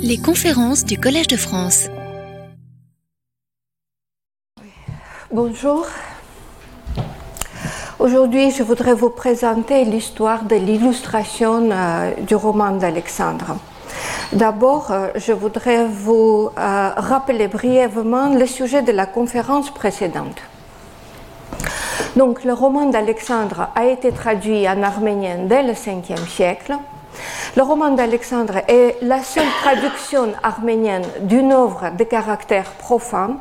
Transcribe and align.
Les 0.00 0.18
conférences 0.18 0.84
du 0.84 0.98
Collège 0.98 1.26
de 1.26 1.36
France. 1.36 1.88
Bonjour. 5.32 5.86
Aujourd'hui, 7.98 8.50
je 8.50 8.62
voudrais 8.62 8.94
vous 8.94 9.10
présenter 9.10 9.84
l'histoire 9.84 10.44
de 10.44 10.56
l'illustration 10.56 11.70
euh, 11.70 12.14
du 12.20 12.34
roman 12.34 12.72
d'Alexandre. 12.72 13.56
D'abord, 14.32 14.90
euh, 14.90 15.08
je 15.16 15.32
voudrais 15.32 15.86
vous 15.86 16.50
euh, 16.56 16.90
rappeler 16.96 17.48
brièvement 17.48 18.28
le 18.28 18.46
sujet 18.46 18.82
de 18.82 18.92
la 18.92 19.06
conférence 19.06 19.70
précédente. 19.70 20.40
Donc, 22.16 22.44
le 22.44 22.52
roman 22.52 22.86
d'Alexandre 22.86 23.68
a 23.74 23.86
été 23.86 24.12
traduit 24.12 24.68
en 24.68 24.82
arménien 24.82 25.38
dès 25.46 25.62
le 25.62 25.72
5e 25.72 26.26
siècle. 26.28 26.76
Le 27.56 27.62
roman 27.62 27.90
d'Alexandre 27.90 28.62
est 28.68 28.96
la 29.02 29.22
seule 29.22 29.50
traduction 29.62 30.32
arménienne 30.42 31.06
d'une 31.20 31.52
œuvre 31.52 31.90
de 31.96 32.04
caractère 32.04 32.70
profane. 32.72 33.38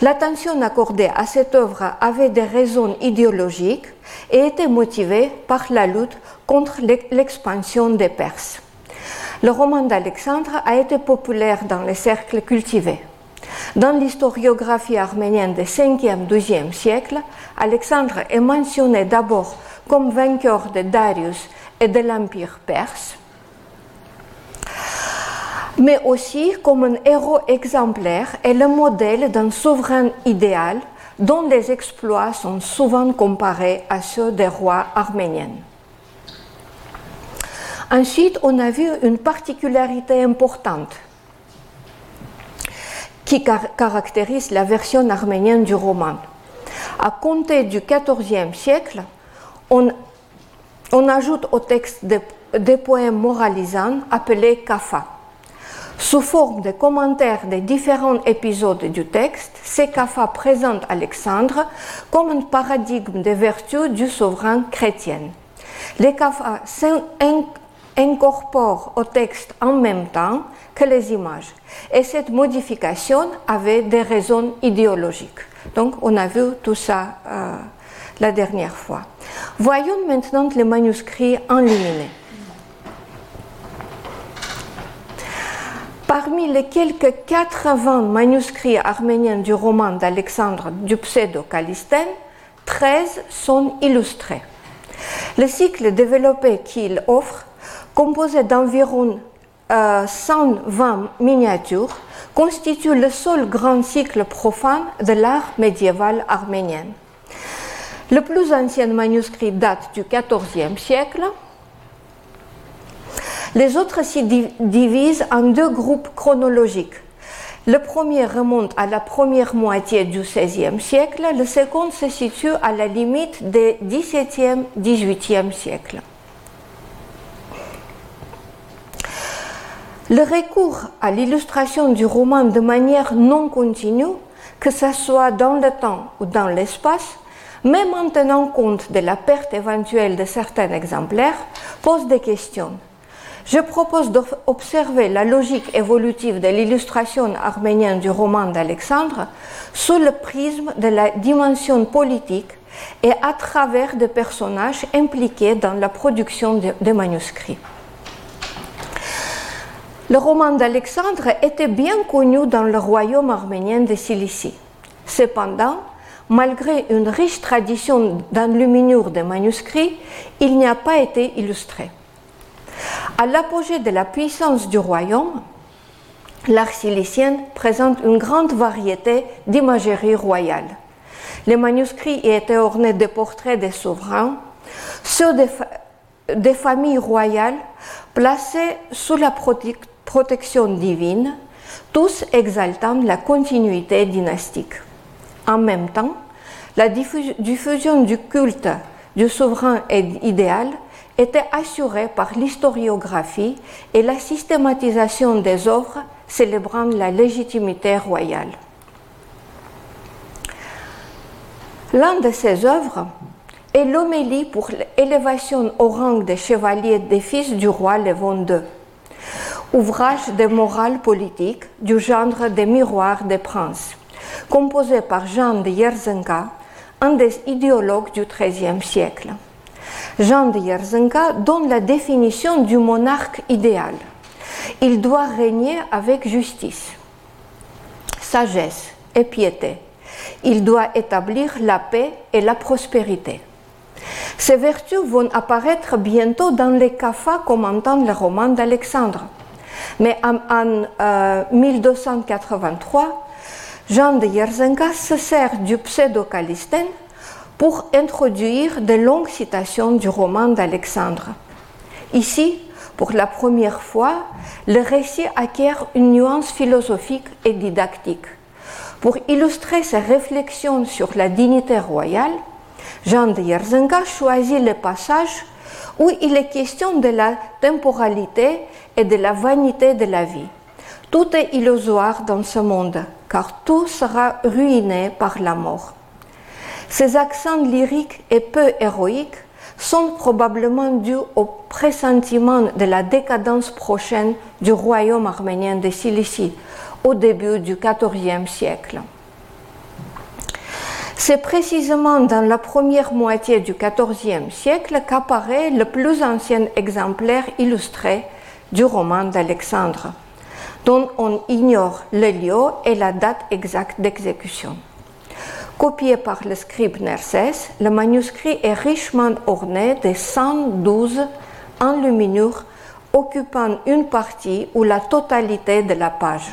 L'attention 0.00 0.62
accordée 0.62 1.10
à 1.14 1.26
cette 1.26 1.54
œuvre 1.54 1.94
avait 2.00 2.28
des 2.28 2.42
raisons 2.42 2.96
idéologiques 3.00 3.86
et 4.30 4.46
était 4.46 4.68
motivée 4.68 5.32
par 5.46 5.66
la 5.70 5.86
lutte 5.86 6.18
contre 6.46 6.80
l'expansion 7.10 7.90
des 7.90 8.08
Perses. 8.08 8.60
Le 9.42 9.50
roman 9.50 9.82
d'Alexandre 9.82 10.62
a 10.64 10.76
été 10.76 10.98
populaire 10.98 11.64
dans 11.68 11.82
les 11.82 11.94
cercles 11.94 12.42
cultivés. 12.42 13.00
Dans 13.76 13.92
l'historiographie 13.92 14.96
arménienne 14.96 15.54
du 15.54 15.62
5e, 15.62 16.26
12e 16.28 16.72
siècle, 16.72 17.20
Alexandre 17.56 18.20
est 18.30 18.40
mentionné 18.40 19.04
d'abord 19.04 19.56
comme 19.88 20.10
vainqueur 20.10 20.70
de 20.72 20.82
Darius 20.82 21.48
et 21.80 21.88
de 21.88 22.00
l'Empire 22.00 22.58
perse, 22.64 23.16
mais 25.78 26.00
aussi 26.04 26.54
comme 26.62 26.84
un 26.84 26.94
héros 27.04 27.40
exemplaire 27.46 28.36
et 28.42 28.54
le 28.54 28.68
modèle 28.68 29.30
d'un 29.30 29.50
souverain 29.50 30.10
idéal 30.24 30.80
dont 31.18 31.48
les 31.48 31.70
exploits 31.70 32.32
sont 32.32 32.60
souvent 32.60 33.12
comparés 33.12 33.84
à 33.88 34.02
ceux 34.02 34.32
des 34.32 34.48
rois 34.48 34.86
arméniens. 34.94 35.50
Ensuite, 37.90 38.38
on 38.42 38.58
a 38.58 38.70
vu 38.70 38.86
une 39.02 39.18
particularité 39.18 40.22
importante 40.22 40.94
qui 43.24 43.44
caractérise 43.76 44.50
la 44.50 44.64
version 44.64 45.08
arménienne 45.10 45.64
du 45.64 45.74
roman. 45.74 46.16
À 46.98 47.10
compter 47.10 47.64
du 47.64 47.80
XIVe 47.80 48.54
siècle, 48.54 49.02
on, 49.70 49.90
ajoute 51.08 51.46
au 51.52 51.60
texte 51.60 52.04
des, 52.04 52.76
poèmes 52.76 53.18
moralisants 53.18 54.00
appelés 54.10 54.58
kafa. 54.58 55.04
Sous 55.98 56.20
forme 56.20 56.62
de 56.62 56.70
commentaires 56.70 57.46
des 57.46 57.60
différents 57.60 58.22
épisodes 58.24 58.84
du 58.84 59.04
texte, 59.06 59.52
ces 59.64 59.90
kafa 59.90 60.28
présentent 60.28 60.86
Alexandre 60.88 61.66
comme 62.10 62.30
un 62.30 62.40
paradigme 62.42 63.20
des 63.22 63.34
vertus 63.34 63.90
du 63.90 64.08
souverain 64.08 64.62
chrétien. 64.70 65.20
Les 65.98 66.14
kafa 66.14 66.62
incorporent 67.96 68.92
au 68.94 69.04
texte 69.04 69.54
en 69.60 69.72
même 69.72 70.06
temps 70.06 70.42
que 70.74 70.84
les 70.84 71.12
images. 71.12 71.52
Et 71.92 72.04
cette 72.04 72.30
modification 72.30 73.30
avait 73.48 73.82
des 73.82 74.02
raisons 74.02 74.54
idéologiques. 74.62 75.44
Donc 75.74 75.94
on 76.02 76.16
a 76.16 76.28
vu 76.28 76.44
tout 76.62 76.76
ça 76.76 77.18
euh, 77.26 77.56
la 78.20 78.32
dernière 78.32 78.74
fois. 78.74 79.02
Voyons 79.58 80.06
maintenant 80.06 80.48
les 80.54 80.64
manuscrits 80.64 81.38
enluminés. 81.48 82.10
Parmi 86.06 86.50
les 86.50 86.64
quelques 86.64 87.14
80 87.26 88.02
manuscrits 88.02 88.78
arméniens 88.78 89.36
du 89.38 89.52
roman 89.52 89.92
d'Alexandre 89.92 90.70
du 90.70 90.96
pseudo-Calistène, 90.96 92.08
13 92.64 93.24
sont 93.28 93.74
illustrés. 93.82 94.42
Le 95.36 95.46
cycle 95.46 95.92
développé 95.92 96.60
qu'il 96.64 97.02
offre, 97.06 97.44
composé 97.94 98.42
d'environ 98.42 99.20
120 99.70 99.70
euh, 99.70 100.96
miniatures, 101.20 101.96
constitue 102.34 102.94
le 102.94 103.10
seul 103.10 103.48
grand 103.48 103.82
cycle 103.82 104.24
profane 104.24 104.84
de 105.02 105.12
l'art 105.12 105.52
médiéval 105.58 106.24
arménien. 106.26 106.86
Le 108.10 108.22
plus 108.22 108.54
ancien 108.54 108.86
manuscrit 108.86 109.52
date 109.52 109.90
du 109.94 110.02
XIVe 110.02 110.78
siècle. 110.78 111.22
Les 113.54 113.76
autres 113.76 114.02
s'y 114.02 114.22
divisent 114.60 115.26
en 115.30 115.42
deux 115.42 115.68
groupes 115.68 116.08
chronologiques. 116.14 116.94
Le 117.66 117.78
premier 117.80 118.24
remonte 118.24 118.72
à 118.78 118.86
la 118.86 118.98
première 118.98 119.54
moitié 119.54 120.06
du 120.06 120.20
XVIe 120.20 120.80
siècle, 120.80 121.22
le 121.36 121.44
second 121.44 121.90
se 121.90 122.08
situe 122.08 122.54
à 122.62 122.72
la 122.72 122.86
limite 122.86 123.50
des 123.50 123.76
XVIIe-XVIIIe 123.82 125.52
siècles. 125.52 126.00
Le 130.08 130.22
recours 130.22 130.84
à 131.02 131.10
l'illustration 131.10 131.92
du 131.92 132.06
roman 132.06 132.44
de 132.44 132.60
manière 132.60 133.12
non 133.12 133.50
continue, 133.50 134.16
que 134.60 134.70
ce 134.70 134.92
soit 134.92 135.30
dans 135.30 135.54
le 135.54 135.70
temps 135.78 136.12
ou 136.20 136.24
dans 136.24 136.48
l'espace, 136.48 137.18
même 137.68 137.94
en 137.94 138.10
tenant 138.10 138.46
compte 138.46 138.90
de 138.90 139.00
la 139.00 139.16
perte 139.16 139.54
éventuelle 139.54 140.16
de 140.16 140.24
certains 140.24 140.70
exemplaires, 140.70 141.38
pose 141.82 142.06
des 142.06 142.20
questions. 142.20 142.72
Je 143.44 143.60
propose 143.60 144.10
d'observer 144.10 145.08
la 145.08 145.24
logique 145.24 145.74
évolutive 145.74 146.38
de 146.40 146.48
l'illustration 146.48 147.34
arménienne 147.34 148.00
du 148.00 148.10
roman 148.10 148.46
d'Alexandre 148.46 149.26
sous 149.72 149.98
le 149.98 150.12
prisme 150.12 150.72
de 150.76 150.88
la 150.88 151.10
dimension 151.10 151.86
politique 151.86 152.52
et 153.02 153.12
à 153.22 153.32
travers 153.32 153.96
des 153.96 154.08
personnages 154.08 154.84
impliqués 154.94 155.54
dans 155.54 155.72
la 155.72 155.88
production 155.88 156.60
des 156.80 156.92
manuscrits. 156.92 157.58
Le 160.10 160.18
roman 160.18 160.52
d'Alexandre 160.52 161.28
était 161.42 161.68
bien 161.68 162.02
connu 162.10 162.46
dans 162.46 162.62
le 162.62 162.78
royaume 162.78 163.30
arménien 163.30 163.80
de 163.80 163.94
Cilicie. 163.94 164.54
Cependant, 165.06 165.78
malgré 166.28 166.86
une 166.90 167.08
riche 167.08 167.40
tradition 167.40 168.18
d'enluminure 168.32 169.10
des 169.10 169.22
manuscrits, 169.22 169.96
il 170.40 170.58
n'y 170.58 170.66
a 170.66 170.74
pas 170.74 170.98
été 170.98 171.32
illustré. 171.36 171.90
À 173.16 173.26
l'apogée 173.26 173.78
de 173.78 173.90
la 173.90 174.04
puissance 174.04 174.68
du 174.68 174.78
royaume, 174.78 175.40
l'art 176.46 176.70
silicien 176.70 177.38
présente 177.54 177.98
une 178.04 178.18
grande 178.18 178.52
variété 178.52 179.24
d'imagerie 179.46 180.14
royale. 180.14 180.76
Les 181.46 181.56
manuscrits 181.56 182.20
y 182.22 182.30
étaient 182.30 182.58
ornés 182.58 182.92
de 182.92 183.06
portraits 183.06 183.58
des 183.58 183.70
souverains, 183.70 184.36
ceux 185.02 185.34
des, 186.36 186.54
familles 186.54 186.98
royales 186.98 187.56
placées 188.14 188.76
sous 188.92 189.16
la 189.16 189.32
protection 190.04 190.74
divine, 190.74 191.34
tous 191.92 192.24
exaltant 192.32 193.00
la 193.02 193.16
continuité 193.16 194.04
dynastique. 194.06 194.74
En 195.48 195.58
même 195.58 195.88
temps, 195.88 196.14
la 196.76 196.88
diffusion 196.88 198.02
du 198.02 198.18
culte 198.18 198.68
du 199.16 199.28
souverain 199.28 199.80
idéal 199.90 200.68
était 201.16 201.46
assurée 201.50 202.08
par 202.14 202.38
l'historiographie 202.38 203.56
et 203.94 204.02
la 204.02 204.18
systématisation 204.18 205.40
des 205.40 205.66
œuvres 205.66 206.04
célébrant 206.28 206.84
la 206.84 207.10
légitimité 207.10 207.96
royale. 207.96 208.52
L'un 211.94 212.20
de 212.20 212.30
ces 212.30 212.66
œuvres 212.66 213.06
est 213.72 213.86
l'homélie 213.86 214.44
pour 214.44 214.68
l'élévation 214.98 215.72
au 215.78 215.88
rang 215.88 216.18
de 216.18 216.36
chevalier 216.36 216.98
des 216.98 217.20
fils 217.20 217.54
du 217.54 217.68
roi 217.68 217.96
Léon 217.96 218.46
II 218.46 218.60
ouvrage 219.72 220.28
de 220.38 220.46
morale 220.46 221.00
politique 221.00 221.64
du 221.80 221.98
genre 221.98 222.48
des 222.50 222.66
miroirs 222.66 223.24
des 223.24 223.38
princes, 223.38 223.94
composé 224.48 225.00
par 225.00 225.26
Jean 225.26 225.54
de 225.54 225.70
Yerzenka, 225.70 226.48
un 227.00 227.12
des 227.12 227.40
idéologues 227.46 228.12
du 228.12 228.24
XIIIe 228.24 228.82
siècle. 228.82 229.30
Jean 230.18 230.46
de 230.46 230.58
Yerzenka 230.58 231.32
donne 231.32 231.68
la 231.68 231.80
définition 231.80 232.62
du 232.62 232.76
monarque 232.76 233.42
idéal. 233.48 233.94
Il 234.80 235.00
doit 235.00 235.26
régner 235.26 235.78
avec 235.92 236.26
justice, 236.26 236.92
sagesse 238.20 238.92
et 239.14 239.24
piété. 239.24 239.78
Il 240.44 240.64
doit 240.64 240.88
établir 240.94 241.54
la 241.60 241.78
paix 241.78 242.12
et 242.32 242.40
la 242.40 242.54
prospérité. 242.54 243.40
Ces 244.36 244.56
vertus 244.56 245.00
vont 245.04 245.28
apparaître 245.32 245.96
bientôt 245.96 246.50
dans 246.52 246.70
les 246.70 246.92
CAFA 246.92 247.42
commentant 247.44 248.04
le 248.04 248.12
roman 248.12 248.48
d'Alexandre. 248.48 249.26
Mais 250.00 250.16
en, 250.22 250.84
1283, 251.52 253.02
euh, 253.02 253.06
Jean 253.90 254.18
de 254.18 254.26
Yerzenka 254.26 254.92
se 254.92 255.16
sert 255.16 255.58
du 255.60 255.78
pseudo-Calistène 255.78 256.86
pour 257.56 257.86
introduire 257.94 258.80
de 258.82 258.94
longues 258.94 259.28
citations 259.28 259.92
du 259.92 260.08
roman 260.08 260.48
d'Alexandre. 260.48 261.28
Ici, 262.12 262.60
Pour 262.98 263.12
la 263.12 263.28
première 263.28 263.80
fois, 263.80 264.26
le 264.66 264.80
récit 264.80 265.26
acquiert 265.36 265.86
une 265.94 266.10
nuance 266.10 266.50
philosophique 266.50 267.28
et 267.44 267.52
didactique. 267.52 268.26
Pour 269.00 269.16
illustrer 269.28 269.84
ses 269.84 270.00
réflexions 270.00 270.84
sur 270.84 271.10
la 271.14 271.28
dignité 271.28 271.78
royale, 271.78 272.32
Jean 273.06 273.28
de 273.28 273.40
Yerzenga 273.40 274.04
choisit 274.04 274.60
le 274.60 274.74
passage 274.74 275.46
où 276.00 276.10
il 276.20 276.36
est 276.36 276.48
question 276.48 276.98
de 276.98 277.08
la 277.08 277.36
temporalité 277.60 278.62
et 278.96 279.04
de 279.04 279.14
la 279.14 279.32
vanité 279.32 279.94
de 279.94 280.04
la 280.04 280.24
vie. 280.24 280.48
Tout 281.10 281.34
est 281.34 281.54
illusoire 281.54 282.22
dans 282.24 282.42
ce 282.42 282.58
monde, 282.58 283.02
car 283.30 283.60
tout 283.64 283.86
sera 283.86 284.36
ruiné 284.44 285.10
par 285.18 285.40
la 285.40 285.54
mort. 285.54 285.94
Ces 286.90 287.16
accents 287.16 287.62
lyriques 287.62 288.22
et 288.30 288.40
peu 288.40 288.72
héroïques 288.78 289.38
sont 289.78 290.12
probablement 290.18 290.96
dus 290.96 291.16
au 291.36 291.44
pressentiment 291.68 292.62
de 292.76 292.84
la 292.84 293.02
décadence 293.02 293.70
prochaine 293.70 294.34
du 294.60 294.72
royaume 294.72 295.26
arménien 295.26 295.76
de 295.76 295.90
Cilicie 295.90 296.52
au 297.04 297.14
début 297.14 297.60
du 297.60 297.76
XIVe 297.76 298.46
siècle. 298.46 299.00
C'est 301.16 301.42
précisément 301.42 302.20
dans 302.20 302.46
la 302.46 302.58
première 302.58 303.12
moitié 303.12 303.60
du 303.60 303.74
XIVe 303.74 304.50
siècle 304.50 305.02
qu'apparaît 305.08 305.70
le 305.70 305.84
plus 305.84 306.22
ancien 306.22 306.66
exemplaire 306.76 307.44
illustré 307.58 308.24
du 308.72 308.84
roman 308.84 309.24
d'Alexandre, 309.24 310.12
dont 310.84 311.08
on 311.18 311.40
ignore 311.48 312.04
le 312.12 312.30
lieu 312.30 312.70
et 312.84 312.94
la 312.94 313.12
date 313.12 313.40
exacte 313.50 314.00
d'exécution. 314.00 314.76
Copié 315.78 316.16
par 316.16 316.40
le 316.44 316.54
scribe 316.54 317.00
Nersès, 317.00 317.70
le 317.80 317.90
manuscrit 317.90 318.58
est 318.62 318.74
richement 318.74 319.34
orné 319.46 319.94
de 320.02 320.12
112 320.12 321.20
enluminures 321.80 322.64
occupant 323.12 323.78
une 323.86 324.06
partie 324.06 324.68
ou 324.74 324.82
la 324.82 325.00
totalité 325.00 325.82
de 325.82 325.94
la 325.94 326.10
page. 326.10 326.52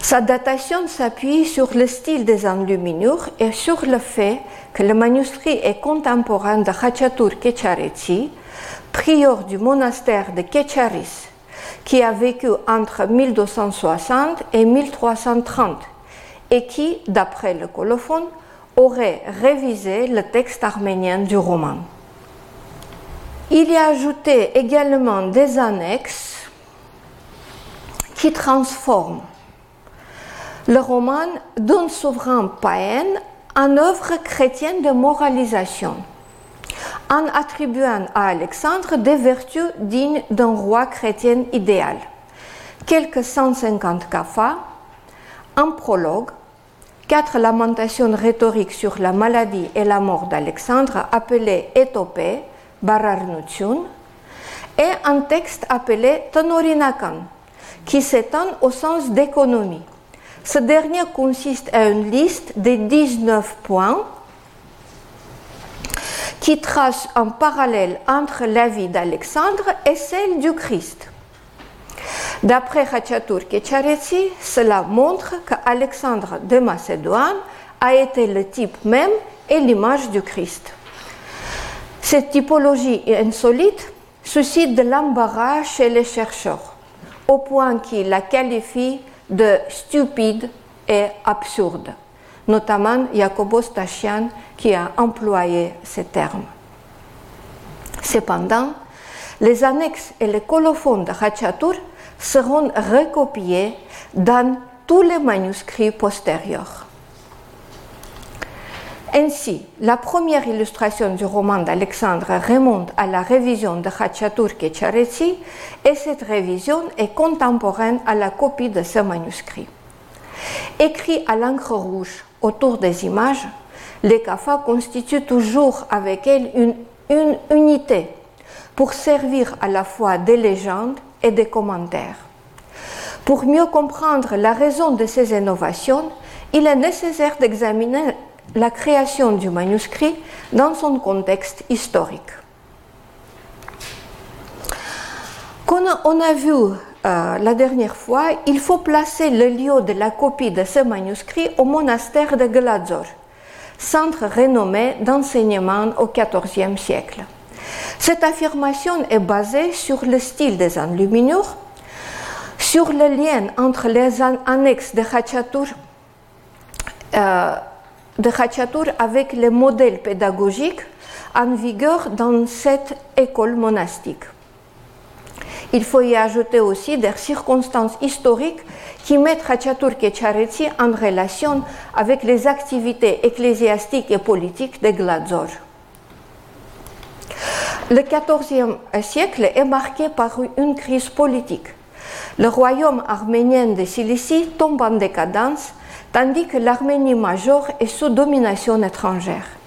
Sa 0.00 0.20
datation 0.20 0.86
s'appuie 0.86 1.44
sur 1.44 1.74
le 1.74 1.86
style 1.86 2.24
des 2.24 2.46
enluminures 2.46 3.28
et 3.38 3.52
sur 3.52 3.84
le 3.84 3.98
fait 3.98 4.40
que 4.72 4.82
le 4.82 4.94
manuscrit 4.94 5.60
est 5.62 5.80
contemporain 5.80 6.58
de 6.58 6.72
Khachatur 6.72 7.38
Kecharetsi, 7.40 8.30
prieur 8.92 9.44
du 9.44 9.58
monastère 9.58 10.32
de 10.32 10.42
Kecharis, 10.42 11.28
qui 11.84 12.02
a 12.02 12.12
vécu 12.12 12.48
entre 12.66 13.06
1260 13.06 14.42
et 14.52 14.64
1330 14.64 15.76
et 16.50 16.66
qui, 16.66 16.98
d'après 17.08 17.54
le 17.54 17.66
colophone, 17.66 18.24
aurait 18.76 19.22
révisé 19.40 20.06
le 20.06 20.22
texte 20.22 20.62
arménien 20.64 21.18
du 21.18 21.36
roman. 21.36 21.78
Il 23.50 23.70
y 23.70 23.76
a 23.76 23.88
ajouté 23.88 24.56
également 24.58 25.28
des 25.28 25.58
annexes 25.58 26.36
qui 28.14 28.32
transforment 28.32 29.22
le 30.66 30.80
roman 30.80 31.26
d'un 31.56 31.88
souverain 31.88 32.52
païen 32.60 33.06
en 33.56 33.76
œuvre 33.76 34.22
chrétienne 34.22 34.82
de 34.82 34.90
moralisation, 34.90 35.96
en 37.10 37.26
attribuant 37.34 38.06
à 38.14 38.28
Alexandre 38.28 38.96
des 38.96 39.16
vertus 39.16 39.70
dignes 39.78 40.22
d'un 40.30 40.54
roi 40.54 40.86
chrétien 40.86 41.44
idéal. 41.52 41.96
Quelques 42.86 43.24
150 43.24 44.08
kafas, 44.08 44.56
un 45.56 45.70
prologue, 45.72 46.30
quatre 47.06 47.38
lamentations 47.38 48.12
rhétoriques 48.14 48.72
sur 48.72 48.98
la 48.98 49.12
maladie 49.12 49.68
et 49.74 49.84
la 49.84 50.00
mort 50.00 50.26
d'Alexandre 50.26 51.06
appelées 51.10 51.68
Étopée, 51.74 52.42
Bararnutsun, 52.82 53.78
et 54.78 54.90
un 55.04 55.22
texte 55.22 55.66
appelé 55.68 56.22
Tonorinakan, 56.32 57.24
qui 57.84 58.02
s'étend 58.02 58.46
au 58.60 58.70
sens 58.70 59.10
d'économie. 59.10 59.82
Ce 60.44 60.58
dernier 60.58 61.02
consiste 61.12 61.68
à 61.74 61.88
une 61.88 62.10
liste 62.10 62.52
de 62.56 62.76
19 62.76 63.56
points 63.64 64.04
qui 66.40 66.60
trace 66.60 67.08
un 67.14 67.26
parallèle 67.26 68.00
entre 68.06 68.44
la 68.44 68.68
vie 68.68 68.88
d'Alexandre 68.88 69.64
et 69.86 69.96
celle 69.96 70.40
du 70.40 70.52
Christ. 70.54 71.08
D'après 72.42 72.86
Khachatur 72.86 73.48
Kecharetsi, 73.48 74.28
cela 74.40 74.82
montre 74.82 75.34
qu'Alexandre 75.44 76.38
de 76.42 76.58
Macédoine 76.58 77.36
a 77.80 77.94
été 77.94 78.26
le 78.26 78.48
type 78.48 78.76
même 78.84 79.10
et 79.48 79.60
l'image 79.60 80.10
du 80.10 80.22
Christ. 80.22 80.72
Cette 82.00 82.30
typologie 82.30 83.02
insolite 83.08 83.92
suscite 84.22 84.74
de 84.74 84.82
l'embarras 84.82 85.64
chez 85.64 85.88
les 85.88 86.04
chercheurs, 86.04 86.74
au 87.26 87.38
point 87.38 87.78
qu'ils 87.78 88.08
la 88.08 88.20
qualifient 88.20 89.00
de 89.28 89.58
stupide 89.68 90.48
et 90.88 91.06
absurde, 91.24 91.92
notamment 92.48 93.06
Jacobo 93.14 93.62
Stachian 93.62 94.28
qui 94.56 94.74
a 94.74 94.90
employé 94.96 95.74
ce 95.84 96.00
terme. 96.00 96.44
Cependant, 98.02 98.72
les 99.40 99.62
annexes 99.62 100.12
et 100.18 100.26
les 100.26 100.40
colophons 100.40 101.04
de 101.04 101.12
Khachatur 101.12 101.74
seront 102.18 102.68
recopiés 102.74 103.74
dans 104.14 104.56
tous 104.86 105.02
les 105.02 105.18
manuscrits 105.18 105.92
postérieurs. 105.92 106.86
Ainsi, 109.14 109.64
la 109.80 109.96
première 109.96 110.46
illustration 110.46 111.14
du 111.14 111.24
roman 111.24 111.58
d'Alexandre 111.58 112.26
remonte 112.46 112.92
à 112.96 113.06
la 113.06 113.22
révision 113.22 113.80
de 113.80 113.88
Khachatur 113.88 114.56
Kecharetsi 114.58 115.34
et 115.84 115.94
cette 115.94 116.22
révision 116.22 116.82
est 116.98 117.14
contemporaine 117.14 118.00
à 118.06 118.14
la 118.14 118.30
copie 118.30 118.68
de 118.68 118.82
ce 118.82 118.98
manuscrit. 118.98 119.66
Écrit 120.78 121.24
à 121.26 121.36
l'encre 121.36 121.72
rouge 121.72 122.24
autour 122.42 122.78
des 122.78 123.04
images, 123.04 123.46
les 124.02 124.22
kafas 124.22 124.58
constituent 124.58 125.24
toujours 125.24 125.86
avec 125.90 126.26
elles 126.26 126.50
une, 126.54 126.74
unité 127.50 128.08
pour 128.76 128.92
servir 128.92 129.56
à 129.60 129.68
la 129.68 129.82
fois 129.82 130.18
des 130.18 130.36
légendes 130.36 130.98
et 131.22 131.30
des 131.30 131.46
commentaires. 131.46 132.16
Pour 133.24 133.44
mieux 133.44 133.66
comprendre 133.66 134.36
la 134.36 134.52
raison 134.52 134.92
de 134.92 135.06
ces 135.06 135.32
innovations, 135.32 136.10
il 136.52 136.66
est 136.66 136.76
nécessaire 136.76 137.36
d'examiner 137.40 138.14
la 138.54 138.70
création 138.70 139.32
du 139.32 139.50
manuscrit 139.50 140.14
dans 140.52 140.74
son 140.74 140.98
contexte 140.98 141.64
historique. 141.68 142.32
A 146.28 146.34
vu 146.34 146.52
euh, 147.06 147.38
la 147.38 147.54
dernière 147.54 147.94
fois, 147.94 148.26
il 148.46 148.58
faut 148.58 148.78
placer 148.78 149.30
le 149.30 149.48
lieu 149.48 149.80
de 149.82 149.92
la 149.92 150.10
copie 150.10 150.50
de 150.50 150.64
ce 150.64 150.80
manuscrit 150.80 151.48
au 151.56 151.64
monastère 151.64 152.36
de 152.36 152.46
Gladzor, 152.46 153.06
centre 153.78 154.26
renommé 154.26 154.96
d'enseignement 155.00 155.90
au 155.98 156.08
XIVe 156.08 156.76
siècle. 156.76 157.24
Cette 158.00 158.24
affirmation 158.24 159.04
est 159.10 159.20
basée 159.20 159.72
sur 159.72 160.04
le 160.04 160.18
style 160.18 160.56
des 160.56 160.76
enluminures, 160.76 161.56
sur 162.58 162.92
le 162.92 163.14
lien 163.14 163.46
entre 163.56 163.88
les 163.88 164.20
annexes 164.46 164.94
de 164.94 165.02
Khachatur 165.02 165.66
euh, 167.14 167.54
avec 168.98 169.32
les 169.32 169.50
modèles 169.50 170.02
pédagogiques 170.02 170.82
en 171.36 171.54
vigueur 171.54 172.10
dans 172.10 172.46
cette 172.46 172.96
école 173.16 173.54
monastique. 173.54 174.24
Il 175.72 175.84
faut 175.84 176.00
y 176.00 176.16
ajouter 176.16 176.60
aussi 176.60 176.96
des 176.96 177.12
circonstances 177.16 177.98
historiques 178.00 178.62
qui 179.04 179.18
mettent 179.18 179.46
Khachatur 179.46 179.98
Kecharetsi 179.98 180.66
en 180.78 180.92
relation 180.92 181.62
avec 181.94 182.22
les 182.22 182.46
activités 182.46 183.26
ecclésiastiques 183.26 184.10
et 184.10 184.18
politiques 184.18 184.82
de 184.82 184.90
Gladzor. 184.90 185.48
Le 187.90 188.02
XIVe 188.02 188.76
siècle 189.02 189.50
est 189.54 189.64
marqué 189.64 190.08
par 190.08 190.40
une 190.56 190.74
crise 190.74 191.10
politique. 191.10 191.68
Le 192.38 192.48
royaume 192.48 193.02
arménien 193.06 193.66
de 193.66 193.84
Cilicie 193.84 194.48
tombe 194.58 194.80
en 194.80 194.92
décadence 194.92 195.72
tandis 196.12 196.46
que 196.46 196.56
l'Arménie 196.56 197.14
majeure 197.14 197.66
est 197.80 197.86
sous 197.86 198.08
domination 198.08 198.82
étrangère. 198.82 199.57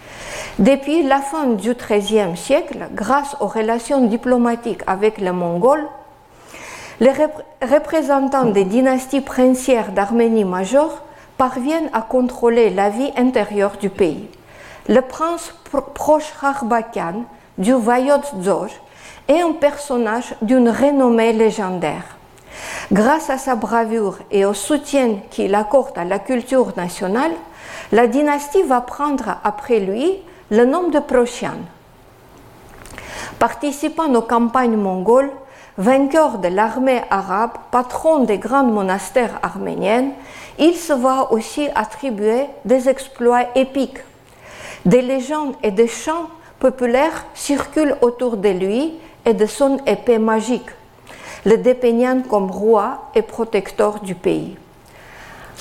Depuis 0.62 1.02
la 1.02 1.22
fin 1.22 1.48
du 1.48 1.74
XIIIe 1.74 2.38
siècle, 2.38 2.88
grâce 2.94 3.36
aux 3.40 3.48
relations 3.48 4.06
diplomatiques 4.06 4.84
avec 4.86 5.18
les 5.18 5.32
Mongols, 5.32 5.88
les 7.00 7.14
représentants 7.64 8.46
des 8.46 8.66
dynasties 8.66 9.22
princières 9.22 9.92
d'Arménie 9.92 10.46
majeure 10.46 11.02
parviennent 11.40 11.90
à 11.94 12.04
contrôler 12.04 12.70
la 12.70 12.92
vie 12.92 13.10
intérieure 13.18 13.78
du 13.82 13.90
pays. 13.90 14.30
Le 14.88 15.02
prince 15.02 15.52
proche 15.96 16.32
Kharbakian 16.40 17.24
du 17.58 17.74
Vayot 17.74 18.22
Zor 18.44 18.68
est 19.28 19.42
un 19.42 19.54
personnage 19.54 20.36
d'une 20.44 20.70
renommée 20.70 21.34
légendaire. 21.34 22.18
Grâce 22.92 23.32
à 23.32 23.40
sa 23.40 23.56
bravoure 23.56 24.20
et 24.30 24.46
au 24.46 24.54
soutien 24.54 25.16
qu'il 25.32 25.56
accorde 25.56 25.98
à 25.98 26.06
la 26.06 26.20
culture 26.20 26.72
nationale, 26.78 27.32
la 27.92 28.06
dynastie 28.06 28.62
va 28.62 28.82
prendre 28.82 29.38
après 29.44 29.80
lui 29.80 30.20
le 30.52 30.66
nom 30.66 30.90
de 30.90 31.00
Prochian. 31.00 31.60
Participant 33.40 34.14
aux 34.14 34.22
campagnes 34.22 34.76
mongoles, 34.76 35.32
vainqueur 35.78 36.40
de 36.40 36.50
l'armée 36.50 37.02
arabe, 37.10 37.52
patron 37.72 38.26
des 38.26 38.38
grands 38.38 38.66
monastères 38.66 39.40
arméniens, 39.42 40.10
il 40.60 40.76
se 40.76 40.92
voit 40.92 41.32
aussi 41.32 41.70
attribuer 41.74 42.48
des 42.66 42.90
exploits 42.90 43.46
épiques. 43.56 44.04
Des 44.86 45.02
légendes 45.02 45.56
et 45.64 45.72
des 45.72 45.88
chants 45.88 46.28
populaires 46.60 47.26
circulent 47.34 47.96
autour 48.02 48.36
de 48.36 48.50
lui 48.50 48.96
et 49.26 49.34
de 49.34 49.46
son 49.46 49.78
épée 49.86 50.20
magique, 50.20 50.70
le 51.46 51.58
dépeignant 51.58 52.24
comme 52.30 52.52
roi 52.52 53.10
et 53.16 53.22
protecteur 53.22 54.02
du 54.02 54.16
pays. 54.16 54.58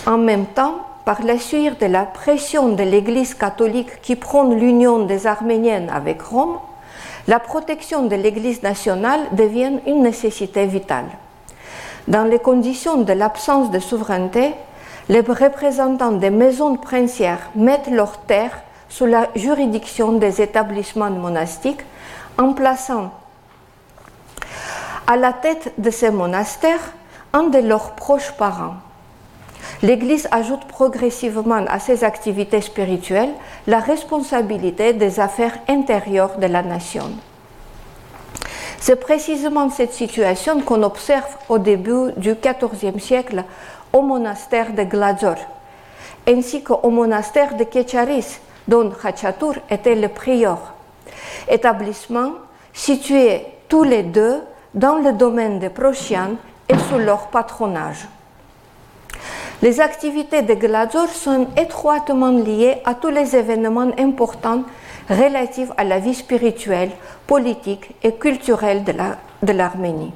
En 0.05 0.19
même 0.19 0.47
temps, 0.47 0.90
par 1.05 1.23
la 1.23 1.39
suite 1.39 1.81
de 1.81 1.87
la 1.87 2.05
pression 2.05 2.71
de 2.71 2.83
l'Église 2.83 3.35
catholique 3.35 4.01
qui 4.03 4.17
prône 4.17 4.55
l'union 4.59 5.07
des 5.07 5.27
Arméniens 5.27 5.89
avec 5.89 6.23
Rome, 6.23 6.59
la 7.27 7.39
protection 7.39 8.07
de 8.07 8.17
l'Église 8.17 8.63
nationale 8.63 9.21
devient 9.33 9.81
une 9.87 10.03
nécessité 10.03 10.67
vitale. 10.67 11.07
Dans 12.09 12.25
les 12.25 12.39
conditions 12.39 13.03
de 13.03 13.13
l'absence 13.13 13.71
de 13.71 13.79
souveraineté, 13.79 14.55
les 15.09 15.21
représentants 15.21 16.13
des 16.13 16.31
maisons 16.31 16.77
princières 16.77 17.51
mettent 17.55 17.91
leurs 17.91 18.19
terres 18.23 18.63
sous 18.89 19.07
la 19.07 19.29
juridiction 19.37 20.13
des 20.13 20.41
établissements 20.43 21.11
monastiques 21.11 21.85
en 22.39 22.53
plaçant 22.53 23.11
à 25.07 25.17
la 25.17 25.33
tête 25.33 25.73
de 25.79 25.91
ces 25.91 26.11
monastères 26.11 26.93
un 27.33 27.45
de 27.45 27.59
leurs 27.59 27.93
proches 27.93 28.33
parents. 28.33 28.75
L'Église 29.83 30.29
ajoute 30.31 30.67
progressivement 30.67 31.65
à 31.69 31.79
ses 31.79 32.05
activités 32.05 32.61
spirituelles 32.61 33.33
la 33.67 33.81
responsabilité 33.81 34.93
des 34.93 35.21
affaires 35.21 35.59
intérieures 35.69 36.39
de 36.39 36.47
la 36.47 36.63
nation. 36.63 37.11
C'est 38.79 38.97
précisément 38.97 39.69
cette 39.71 39.93
situation 39.93 40.61
qu'on 40.61 40.83
observe 40.83 41.37
au 41.49 41.59
début 41.59 42.13
du 42.17 42.35
XIVe 42.35 42.99
siècle 42.99 43.45
au 43.93 44.03
monastère 44.03 44.73
de 44.73 44.85
Gladzor, 44.85 45.37
ainsi 46.27 46.63
qu'au 46.63 46.91
monastère 46.91 47.57
de 47.57 47.65
Kecharis, 47.65 48.39
dont 48.69 48.91
Hachatur 49.03 49.55
était 49.69 49.95
le 49.95 50.09
prior, 50.09 50.59
établissement 51.49 52.33
situé 52.73 53.45
tous 53.69 53.83
les 53.83 54.03
deux 54.03 54.43
dans 54.75 54.97
le 54.97 55.13
domaine 55.13 55.59
de 55.59 55.69
Prochian 55.69 56.37
et 56.69 56.79
sous 56.89 56.99
leur 56.99 57.29
patronage. 57.29 58.07
Les 59.63 59.81
activités 59.81 60.43
de 60.43 60.55
Gladzor 60.55 61.09
sont 61.09 61.49
étroitement 61.57 62.31
liées 62.31 62.79
à 62.85 62.95
tous 62.95 63.11
les 63.11 63.37
événements 63.37 63.93
importants 63.99 64.65
relatifs 65.09 65.71
à 65.77 65.85
la 65.85 65.99
vie 65.99 66.15
spirituelle, 66.15 66.91
politique 67.27 67.91
et 68.03 68.15
culturelle 68.15 68.85
de 68.85 69.53
l'Arménie. 69.53 70.13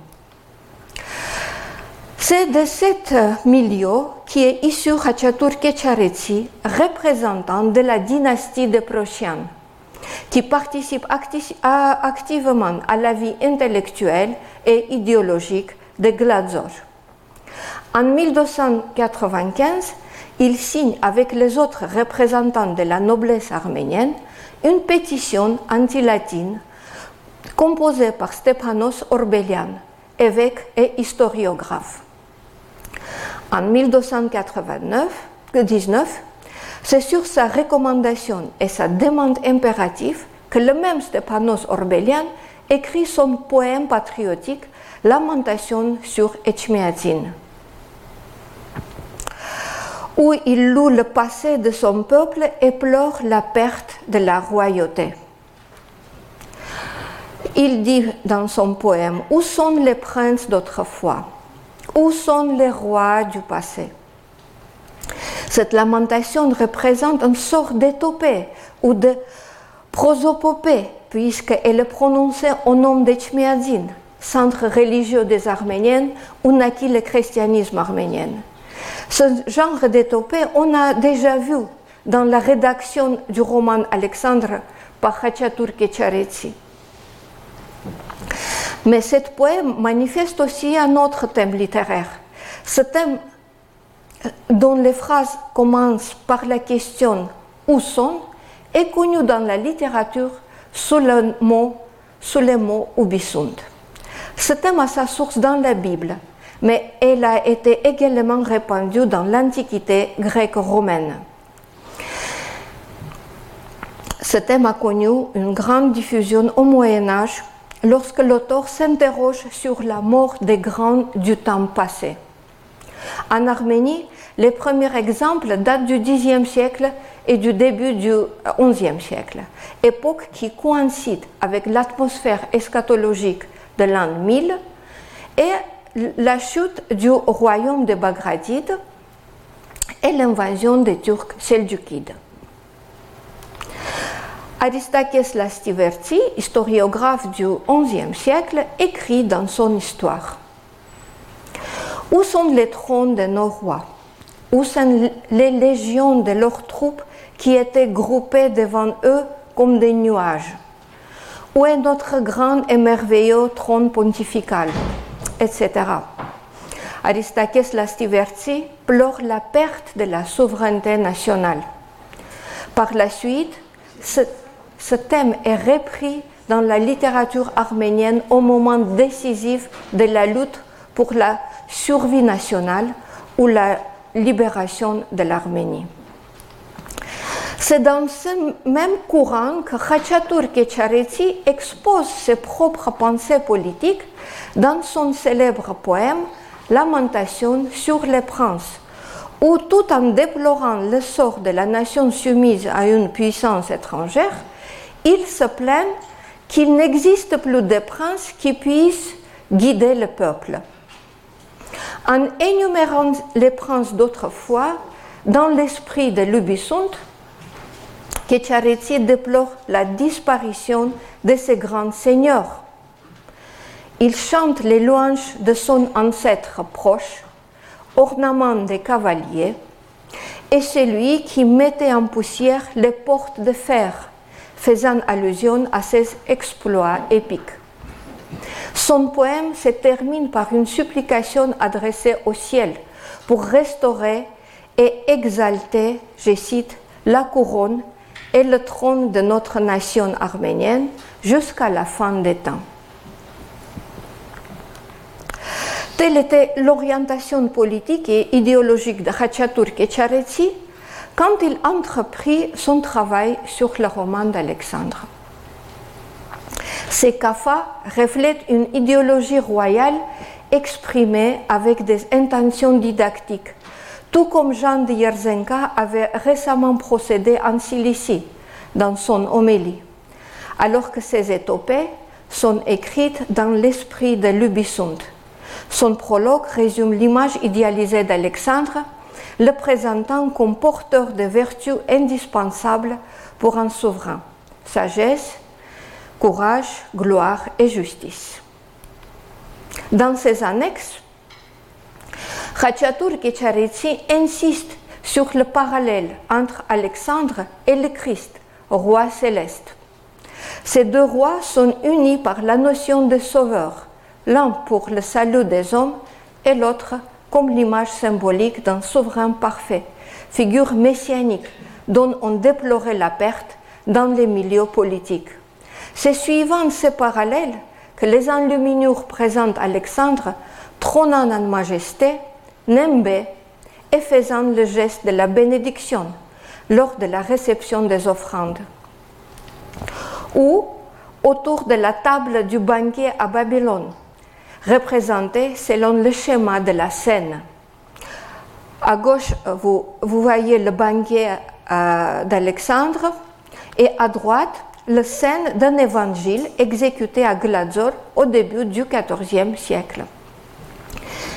C'est 2.16 2.46
de 2.46 2.64
cet 2.64 3.14
milieu 3.44 4.06
qui 4.24 4.44
est 4.44 4.64
issu 4.64 4.92
Hachatur 4.92 5.60
Kecharetsi, 5.60 6.48
représentant 6.64 7.64
de 7.64 7.80
la 7.82 7.98
dynastie 7.98 8.66
de 8.66 8.78
Prochian, 8.80 9.40
qui 10.30 10.40
participe 10.40 11.06
activement 11.10 12.78
à 12.88 12.96
la 12.96 13.12
vie 13.12 13.34
intellectuelle 13.42 14.36
et 14.64 14.86
idéologique 14.94 15.72
de 15.98 16.10
Gladzor. 16.12 16.70
En 17.96 18.02
1295, 18.02 19.94
il 20.40 20.56
signe 20.56 20.96
avec 21.00 21.30
les 21.30 21.58
autres 21.58 21.84
représentants 21.86 22.74
de 22.74 22.82
la 22.82 22.98
noblesse 22.98 23.52
arménienne 23.52 24.14
une 24.64 24.80
pétition 24.80 25.60
anti-latine 25.70 26.58
composée 27.54 28.10
par 28.10 28.32
Stepanos 28.32 29.04
Orbelian, 29.12 29.68
évêque 30.18 30.66
et 30.76 30.94
historiographe. 30.98 32.02
En 33.52 33.62
1289, 33.62 35.06
c'est 36.82 37.00
sur 37.00 37.24
sa 37.26 37.46
recommandation 37.46 38.50
et 38.58 38.66
sa 38.66 38.88
demande 38.88 39.38
impérative 39.46 40.24
que 40.50 40.58
le 40.58 40.74
même 40.74 41.00
Stepanos 41.00 41.64
Orbelian 41.68 42.24
écrit 42.68 43.06
son 43.06 43.36
poème 43.36 43.86
patriotique 43.86 44.64
Lamentation 45.04 45.98
sur 46.02 46.34
Echmiadzin 46.44 47.22
où 50.16 50.32
il 50.46 50.70
loue 50.70 50.88
le 50.88 51.04
passé 51.04 51.58
de 51.58 51.70
son 51.70 52.02
peuple 52.02 52.50
et 52.60 52.72
pleure 52.72 53.18
la 53.24 53.42
perte 53.42 53.98
de 54.08 54.18
la 54.18 54.40
royauté. 54.40 55.14
Il 57.56 57.82
dit 57.82 58.06
dans 58.24 58.48
son 58.48 58.74
poème, 58.74 59.20
Où 59.30 59.40
sont 59.40 59.76
les 59.76 59.94
princes 59.94 60.48
d'autrefois? 60.48 61.26
Où 61.94 62.10
sont 62.10 62.56
les 62.56 62.70
rois 62.70 63.24
du 63.24 63.40
passé? 63.40 63.90
Cette 65.48 65.72
lamentation 65.72 66.50
représente 66.50 67.22
une 67.22 67.36
sorte 67.36 67.78
d'étopée 67.78 68.48
ou 68.82 68.94
de 68.94 69.14
prosopopée, 69.92 70.86
puisqu'elle 71.10 71.78
est 71.78 71.84
prononcée 71.84 72.50
au 72.66 72.74
nom 72.74 73.00
d'Echmiadzin, 73.00 73.86
centre 74.18 74.66
religieux 74.66 75.24
des 75.24 75.46
Arméniens 75.46 76.08
où 76.42 76.50
naquit 76.50 76.88
le 76.88 77.00
christianisme 77.00 77.78
arménien. 77.78 78.30
Ce 79.08 79.24
genre 79.46 79.88
d'étopée, 79.88 80.44
on 80.54 80.74
a 80.74 80.94
déjà 80.94 81.36
vu 81.36 81.56
dans 82.06 82.24
la 82.24 82.38
rédaction 82.38 83.18
du 83.28 83.40
roman 83.40 83.84
Alexandre 83.90 84.60
par 85.00 85.24
Hachatur 85.24 85.76
Kecharetsi. 85.76 86.52
Mais 88.86 89.00
cette 89.00 89.34
poème 89.34 89.74
manifeste 89.78 90.40
aussi 90.40 90.76
un 90.76 90.96
autre 90.96 91.26
thème 91.26 91.54
littéraire. 91.54 92.08
Ce 92.64 92.82
thème 92.82 93.18
dont 94.50 94.74
les 94.74 94.92
phrases 94.92 95.38
commencent 95.54 96.14
par 96.26 96.44
la 96.44 96.58
question 96.58 97.28
où 97.66 97.80
sont? 97.80 98.20
est 98.74 98.90
connu 98.90 99.22
dans 99.22 99.38
la 99.38 99.56
littérature 99.56 100.30
sous 100.72 100.98
le 100.98 101.34
mot, 101.40 101.76
sous 102.20 102.40
le 102.40 102.58
mot 102.58 102.88
ubisunt. 102.98 103.54
Ce 104.36 104.52
thème 104.52 104.80
a 104.80 104.88
sa 104.88 105.06
source 105.06 105.38
dans 105.38 105.60
la 105.60 105.74
Bible 105.74 106.16
mais 106.64 106.92
elle 107.00 107.22
a 107.24 107.46
été 107.46 107.86
également 107.86 108.42
répandue 108.42 109.06
dans 109.06 109.22
l'Antiquité 109.22 110.14
grecque-romaine. 110.18 111.16
Ce 114.22 114.38
thème 114.38 114.64
a 114.64 114.72
connu 114.72 115.26
une 115.34 115.52
grande 115.52 115.92
diffusion 115.92 116.50
au 116.56 116.64
Moyen 116.64 117.08
Âge 117.10 117.44
lorsque 117.84 118.20
l'auteur 118.20 118.68
s'interroge 118.68 119.44
sur 119.50 119.82
la 119.82 120.00
mort 120.00 120.36
des 120.40 120.56
grands 120.56 121.04
du 121.14 121.36
temps 121.36 121.66
passé. 121.66 122.16
En 123.30 123.46
Arménie, 123.46 124.06
les 124.38 124.50
premiers 124.50 124.96
exemples 124.96 125.58
datent 125.58 125.84
du 125.84 126.00
Xe 126.00 126.48
siècle 126.48 126.90
et 127.28 127.36
du 127.36 127.52
début 127.52 127.92
du 127.92 128.12
XIe 128.58 129.00
siècle, 129.00 129.40
époque 129.82 130.30
qui 130.32 130.50
coïncide 130.50 131.24
avec 131.42 131.66
l'atmosphère 131.66 132.40
eschatologique 132.54 133.42
de 133.76 133.84
l'an 133.84 134.08
1000 134.24 134.56
et 135.36 135.42
la 135.96 136.38
chute 136.38 136.82
du 136.92 137.10
royaume 137.10 137.84
de 137.84 137.94
Bagratide 137.94 138.78
et 140.02 140.12
l'invasion 140.12 140.78
des 140.78 140.98
Turcs 140.98 141.34
seljukides. 141.38 142.14
Aristakes 144.60 145.34
Lastiverti, 145.34 146.18
historiographe 146.36 147.30
du 147.32 147.46
XIe 147.68 148.14
siècle, 148.14 148.64
écrit 148.78 149.24
dans 149.24 149.46
son 149.46 149.76
histoire. 149.76 150.38
Où 152.10 152.22
sont 152.22 152.50
les 152.52 152.70
trônes 152.70 153.14
de 153.14 153.26
nos 153.26 153.48
rois 153.48 153.84
Où 154.52 154.64
sont 154.64 155.10
les 155.30 155.50
légions 155.50 156.20
de 156.20 156.32
leurs 156.32 156.66
troupes 156.66 157.02
qui 157.36 157.54
étaient 157.54 157.88
groupées 157.88 158.48
devant 158.48 158.96
eux 159.04 159.22
comme 159.54 159.78
des 159.78 159.92
nuages? 159.92 160.56
Où 161.54 161.66
est 161.66 161.76
notre 161.76 162.20
grand 162.20 162.66
et 162.68 162.78
merveilleux 162.78 163.50
trône 163.54 163.90
pontifical? 163.90 164.70
Etc. 165.40 165.70
Aristakes 167.02 167.72
Lastivertsi 167.74 168.64
pleure 168.86 169.20
la 169.22 169.40
perte 169.40 169.96
de 169.96 170.04
la 170.04 170.24
souveraineté 170.24 170.96
nationale. 170.96 171.60
Par 172.74 172.94
la 172.94 173.10
suite, 173.10 173.52
ce, 174.00 174.94
thème 174.94 175.36
est 175.44 175.56
repris 175.56 176.22
dans 176.48 176.60
la 176.60 176.78
littérature 176.78 177.52
arménienne 177.56 178.22
au 178.30 178.40
moment 178.40 178.78
décisif 178.78 179.68
de 179.92 180.04
la 180.04 180.26
lutte 180.26 180.60
pour 180.94 181.12
la 181.12 181.38
survie 181.68 182.22
nationale 182.22 182.88
ou 183.38 183.46
la 183.46 183.78
libération 184.14 185.04
de 185.12 185.22
l'Arménie. 185.22 185.86
C'est 187.58 187.82
dans 187.82 188.08
ce 188.08 188.28
même 188.68 188.96
courant 189.08 189.62
que 189.64 189.76
Khachatur 189.76 190.52
Kecharetsi 190.52 191.36
expose 191.46 192.06
ses 192.08 192.36
propres 192.36 192.90
pensées 192.90 193.40
politiques 193.40 194.02
dans 194.56 194.82
son 194.82 195.12
célèbre 195.12 195.74
poème 195.74 196.24
Lamentation 196.70 197.66
sur 197.72 198.06
les 198.06 198.22
princes, 198.22 198.80
où 199.42 199.58
tout 199.58 199.92
en 199.92 200.10
déplorant 200.10 200.76
le 200.76 201.02
sort 201.02 201.40
de 201.40 201.50
la 201.50 201.66
nation 201.66 202.10
soumise 202.10 202.66
à 202.66 202.88
une 202.88 203.10
puissance 203.10 203.70
étrangère, 203.70 204.32
il 205.04 205.26
se 205.26 205.44
plaint 205.44 205.86
qu'il 206.48 206.74
n'existe 206.74 207.36
plus 207.36 207.62
de 207.62 207.78
prince 207.80 208.32
qui 208.38 208.54
puisse 208.54 209.14
guider 209.52 209.94
le 209.94 210.06
peuple. 210.06 210.60
En 212.08 212.28
énumérant 212.40 213.12
les 213.34 213.50
princes 213.50 213.92
d'autrefois, 213.92 214.78
dans 215.26 215.48
l'esprit 215.48 216.12
de 216.12 216.22
Lubisund, 216.22 216.90
Ketcharetsi 218.28 219.00
déplore 219.00 219.52
la 219.68 219.84
disparition 219.84 220.92
de 221.24 221.36
ces 221.36 221.58
grands 221.58 221.92
seigneurs. 221.92 222.63
Il 224.00 224.16
chante 224.16 224.60
les 224.60 224.80
louanges 224.80 225.38
de 225.38 225.54
son 225.54 225.88
ancêtre 225.94 226.64
proche, 226.64 227.22
ornement 227.96 228.56
des 228.56 228.80
cavaliers, 228.80 229.54
et 230.50 230.60
celui 230.60 231.22
qui 231.22 231.44
mettait 231.44 231.92
en 231.92 232.04
poussière 232.04 232.62
les 232.74 232.90
portes 232.90 233.40
de 233.40 233.52
fer, 233.52 234.10
faisant 234.56 234.98
allusion 235.06 235.66
à 235.70 235.80
ses 235.80 236.08
exploits 236.26 236.98
épiques. 237.10 237.40
Son 238.74 239.08
poème 239.08 239.54
se 239.54 239.68
termine 239.68 240.30
par 240.30 240.52
une 240.52 240.66
supplication 240.66 241.54
adressée 241.60 242.16
au 242.26 242.34
ciel 242.34 242.74
pour 243.28 243.44
restaurer 243.44 244.24
et 244.76 244.92
exalter, 245.06 246.00
je 246.18 246.34
cite, 246.34 246.76
la 247.06 247.22
couronne 247.22 247.82
et 248.32 248.42
le 248.42 248.64
trône 248.64 249.12
de 249.12 249.20
notre 249.20 249.60
nation 249.60 250.14
arménienne 250.20 250.88
jusqu'à 251.22 251.68
la 251.68 251.84
fin 251.84 252.12
des 252.20 252.34
temps. 252.34 252.60
Telle 255.96 256.16
était 256.16 256.52
l'orientation 256.56 257.46
politique 257.46 258.08
et 258.08 258.34
idéologique 258.36 259.04
de 259.04 259.12
Khachatur 259.12 259.74
Kecharetsi 259.76 260.50
quand 261.14 261.40
il 261.40 261.56
entreprit 261.62 262.50
son 262.56 262.80
travail 262.80 263.38
sur 263.46 263.72
le 263.78 263.86
roman 263.86 264.24
d'Alexandre. 264.24 265.06
Ces 266.90 267.16
kafas 267.16 267.64
reflètent 267.96 268.44
une 268.48 268.66
idéologie 268.74 269.38
royale 269.38 269.94
exprimée 270.50 271.38
avec 271.48 271.84
des 271.84 272.06
intentions 272.12 272.78
didactiques, 272.78 273.54
tout 274.10 274.24
comme 274.24 274.52
Jean 274.52 274.84
de 274.84 274.92
Yerzenka 274.92 275.70
avait 275.76 276.10
récemment 276.12 276.76
procédé 276.76 277.38
en 277.44 277.60
Cilicie 277.60 278.24
dans 278.74 278.96
son 278.96 279.26
homélie, 279.26 279.80
alors 280.58 280.90
que 280.90 281.00
ces 281.00 281.30
étopées 281.30 281.86
sont 282.28 282.62
écrites 282.66 283.22
dans 283.30 283.50
l'esprit 283.50 284.16
de 284.16 284.28
Lubisund. 284.28 284.98
Son 285.74 285.96
prologue 285.96 286.46
résume 286.54 286.92
l'image 286.92 287.36
idéalisée 287.42 288.04
d'Alexandre, 288.04 288.84
le 289.40 289.50
présentant 289.50 290.30
comme 290.30 290.54
porteur 290.54 291.14
de 291.14 291.24
vertus 291.24 291.74
indispensables 291.88 292.96
pour 293.40 293.58
un 293.58 293.68
souverain 293.68 294.20
sagesse, 294.64 295.34
courage, 296.20 296.68
gloire 296.94 297.46
et 297.58 297.66
justice. 297.66 298.40
Dans 299.90 300.14
ces 300.14 300.44
annexes, 300.44 301.02
Khachatur 302.56 303.18
Kecharetsi 303.18 303.98
insiste 304.08 304.76
sur 305.02 305.26
le 305.34 305.42
parallèle 305.42 306.10
entre 306.30 306.62
Alexandre 306.68 307.46
et 307.66 307.74
le 307.74 307.88
Christ, 307.88 308.30
roi 308.70 309.10
céleste. 309.10 309.74
Ces 310.62 310.84
deux 310.84 311.02
rois 311.02 311.42
sont 311.42 311.74
unis 311.82 312.18
par 312.18 312.42
la 312.42 312.56
notion 312.56 313.08
de 313.08 313.18
sauveur, 313.18 313.83
l'un 314.26 314.50
pour 314.50 314.88
le 314.90 315.00
salut 315.00 315.44
des 315.44 315.74
hommes 315.74 315.94
et 316.44 316.54
l'autre 316.54 316.94
comme 317.30 317.50
l'image 317.50 317.88
symbolique 317.88 318.64
d'un 318.64 318.80
souverain 318.80 319.30
parfait, 319.30 319.82
figure 320.30 320.72
messianique 320.74 321.46
dont 321.88 322.16
on 322.22 322.30
déplorait 322.30 322.94
la 322.94 323.10
perte 323.10 323.58
dans 323.86 324.06
les 324.06 324.26
milieux 324.26 324.66
politiques. 324.66 325.30
C'est 325.94 326.14
suivant 326.14 326.70
ces 326.70 326.92
parallèles 326.92 327.54
que 327.96 328.06
les 328.06 328.30
enluminures 328.30 329.04
présentent 329.04 329.58
Alexandre 329.58 330.34
trônant 330.80 331.30
en 331.30 331.40
majesté, 331.40 332.14
nembé 332.68 333.24
et 333.92 334.00
faisant 334.00 334.42
le 334.42 334.64
geste 334.64 335.06
de 335.06 335.10
la 335.10 335.26
bénédiction 335.26 336.06
lors 336.70 336.96
de 336.96 337.06
la 337.06 337.20
réception 337.20 337.82
des 337.82 338.08
offrandes. 338.08 338.58
Ou 340.34 340.66
autour 341.22 341.64
de 341.64 341.74
la 341.74 341.92
table 341.92 342.46
du 342.46 342.58
banquet 342.58 343.12
à 343.18 343.26
Babylone, 343.26 343.90
représentée 344.66 345.56
selon 345.56 345.92
le 345.92 346.10
schéma 346.10 346.60
de 346.60 346.72
la 346.72 346.90
scène. 346.90 347.40
À 348.80 348.96
gauche, 348.96 349.32
vous, 349.46 349.86
vous 350.02 350.22
voyez 350.22 350.58
le 350.58 350.70
banquet 350.70 351.28
euh, 351.70 352.24
d'Alexandre 352.24 353.12
et 353.78 353.88
à 353.98 354.08
droite, 354.08 354.64
la 354.86 355.02
scène 355.02 355.56
d'un 355.56 355.78
évangile 355.78 356.46
exécuté 356.58 357.24
à 357.24 357.34
Gladzor 357.34 357.92
au 358.16 358.26
début 358.26 358.66
du 358.66 358.84
XIVe 358.84 359.56
siècle. 359.56 360.04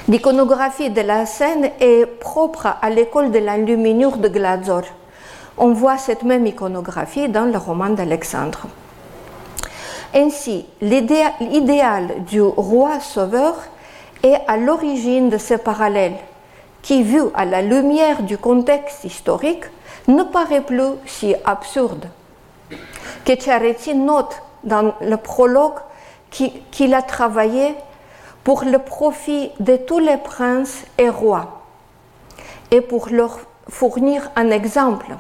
L'iconographie 0.10 0.90
de 0.90 1.02
la 1.02 1.26
scène 1.26 1.70
est 1.80 2.06
propre 2.06 2.68
à 2.82 2.90
l'école 2.90 3.32
de 3.32 3.40
l'enluminure 3.40 4.18
de 4.18 4.28
Gladzor. 4.28 4.84
On 5.58 5.74
voit 5.74 5.98
cette 5.98 6.24
même 6.24 6.46
iconographie 6.46 7.30
dans 7.30 7.46
le 7.46 7.58
roman 7.58 7.90
d'Alexandre. 7.90 8.68
Ainsi, 10.20 10.66
l'idéal 10.82 12.24
du 12.26 12.42
roi 12.42 13.00
sauveur 13.00 13.54
est 14.24 14.40
à 14.48 14.58
l'origine 14.58 15.30
de 15.30 15.38
ce 15.38 15.54
parallèle, 15.54 16.16
qui, 16.82 17.04
vu 17.04 17.22
à 17.36 17.46
la 17.46 17.62
lumière 17.62 18.24
du 18.24 18.36
contexte 18.36 19.04
historique, 19.04 19.66
ne 20.08 20.24
paraît 20.24 20.62
plus 20.62 20.96
si 21.06 21.36
absurde. 21.46 22.10
Ketcharetsi 23.26 23.94
note 23.94 24.42
dans 24.64 24.96
le 25.02 25.18
prologue 25.18 25.80
qu'il 26.32 26.96
a 26.96 27.04
travaillé 27.04 27.76
pour 28.44 28.64
le 28.64 28.80
profit 28.80 29.52
de 29.60 29.76
tous 29.76 30.00
les 30.00 30.18
princes 30.18 30.84
et 30.98 31.10
rois 31.10 31.62
et 32.72 32.82
pour 32.82 33.10
leur 33.10 33.38
fournir 33.70 34.32
un 34.36 34.50
exemple. 34.50 35.16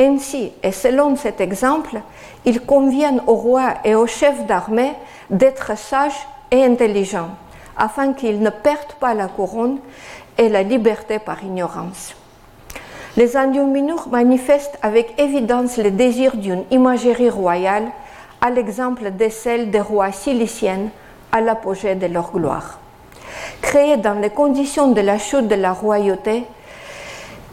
Ainsi, 0.00 0.52
et 0.62 0.72
selon 0.72 1.16
cet 1.16 1.40
exemple, 1.40 2.00
il 2.44 2.60
convient 2.60 3.16
aux 3.26 3.34
rois 3.34 3.74
et 3.84 3.94
aux 3.94 4.06
chefs 4.06 4.46
d'armée 4.46 4.92
d'être 5.28 5.76
sages 5.76 6.26
et 6.50 6.64
intelligents, 6.64 7.30
afin 7.76 8.12
qu'ils 8.12 8.40
ne 8.40 8.50
perdent 8.50 8.94
pas 9.00 9.14
la 9.14 9.26
couronne 9.26 9.78
et 10.36 10.48
la 10.48 10.62
liberté 10.62 11.18
par 11.18 11.42
ignorance. 11.42 12.14
Les 13.16 13.36
Indiominures 13.36 14.08
manifestent 14.12 14.78
avec 14.82 15.18
évidence 15.18 15.76
le 15.78 15.90
désir 15.90 16.36
d'une 16.36 16.62
imagerie 16.70 17.30
royale, 17.30 17.88
à 18.40 18.50
l'exemple 18.50 19.10
de 19.10 19.28
celle 19.28 19.72
des 19.72 19.80
rois 19.80 20.12
ciliciennes 20.12 20.90
à 21.32 21.40
l'apogée 21.40 21.96
de 21.96 22.06
leur 22.06 22.30
gloire. 22.30 22.78
Créée 23.60 23.96
dans 23.96 24.14
les 24.20 24.30
conditions 24.30 24.92
de 24.92 25.00
la 25.00 25.18
chute 25.18 25.48
de 25.48 25.56
la 25.56 25.72
royauté, 25.72 26.44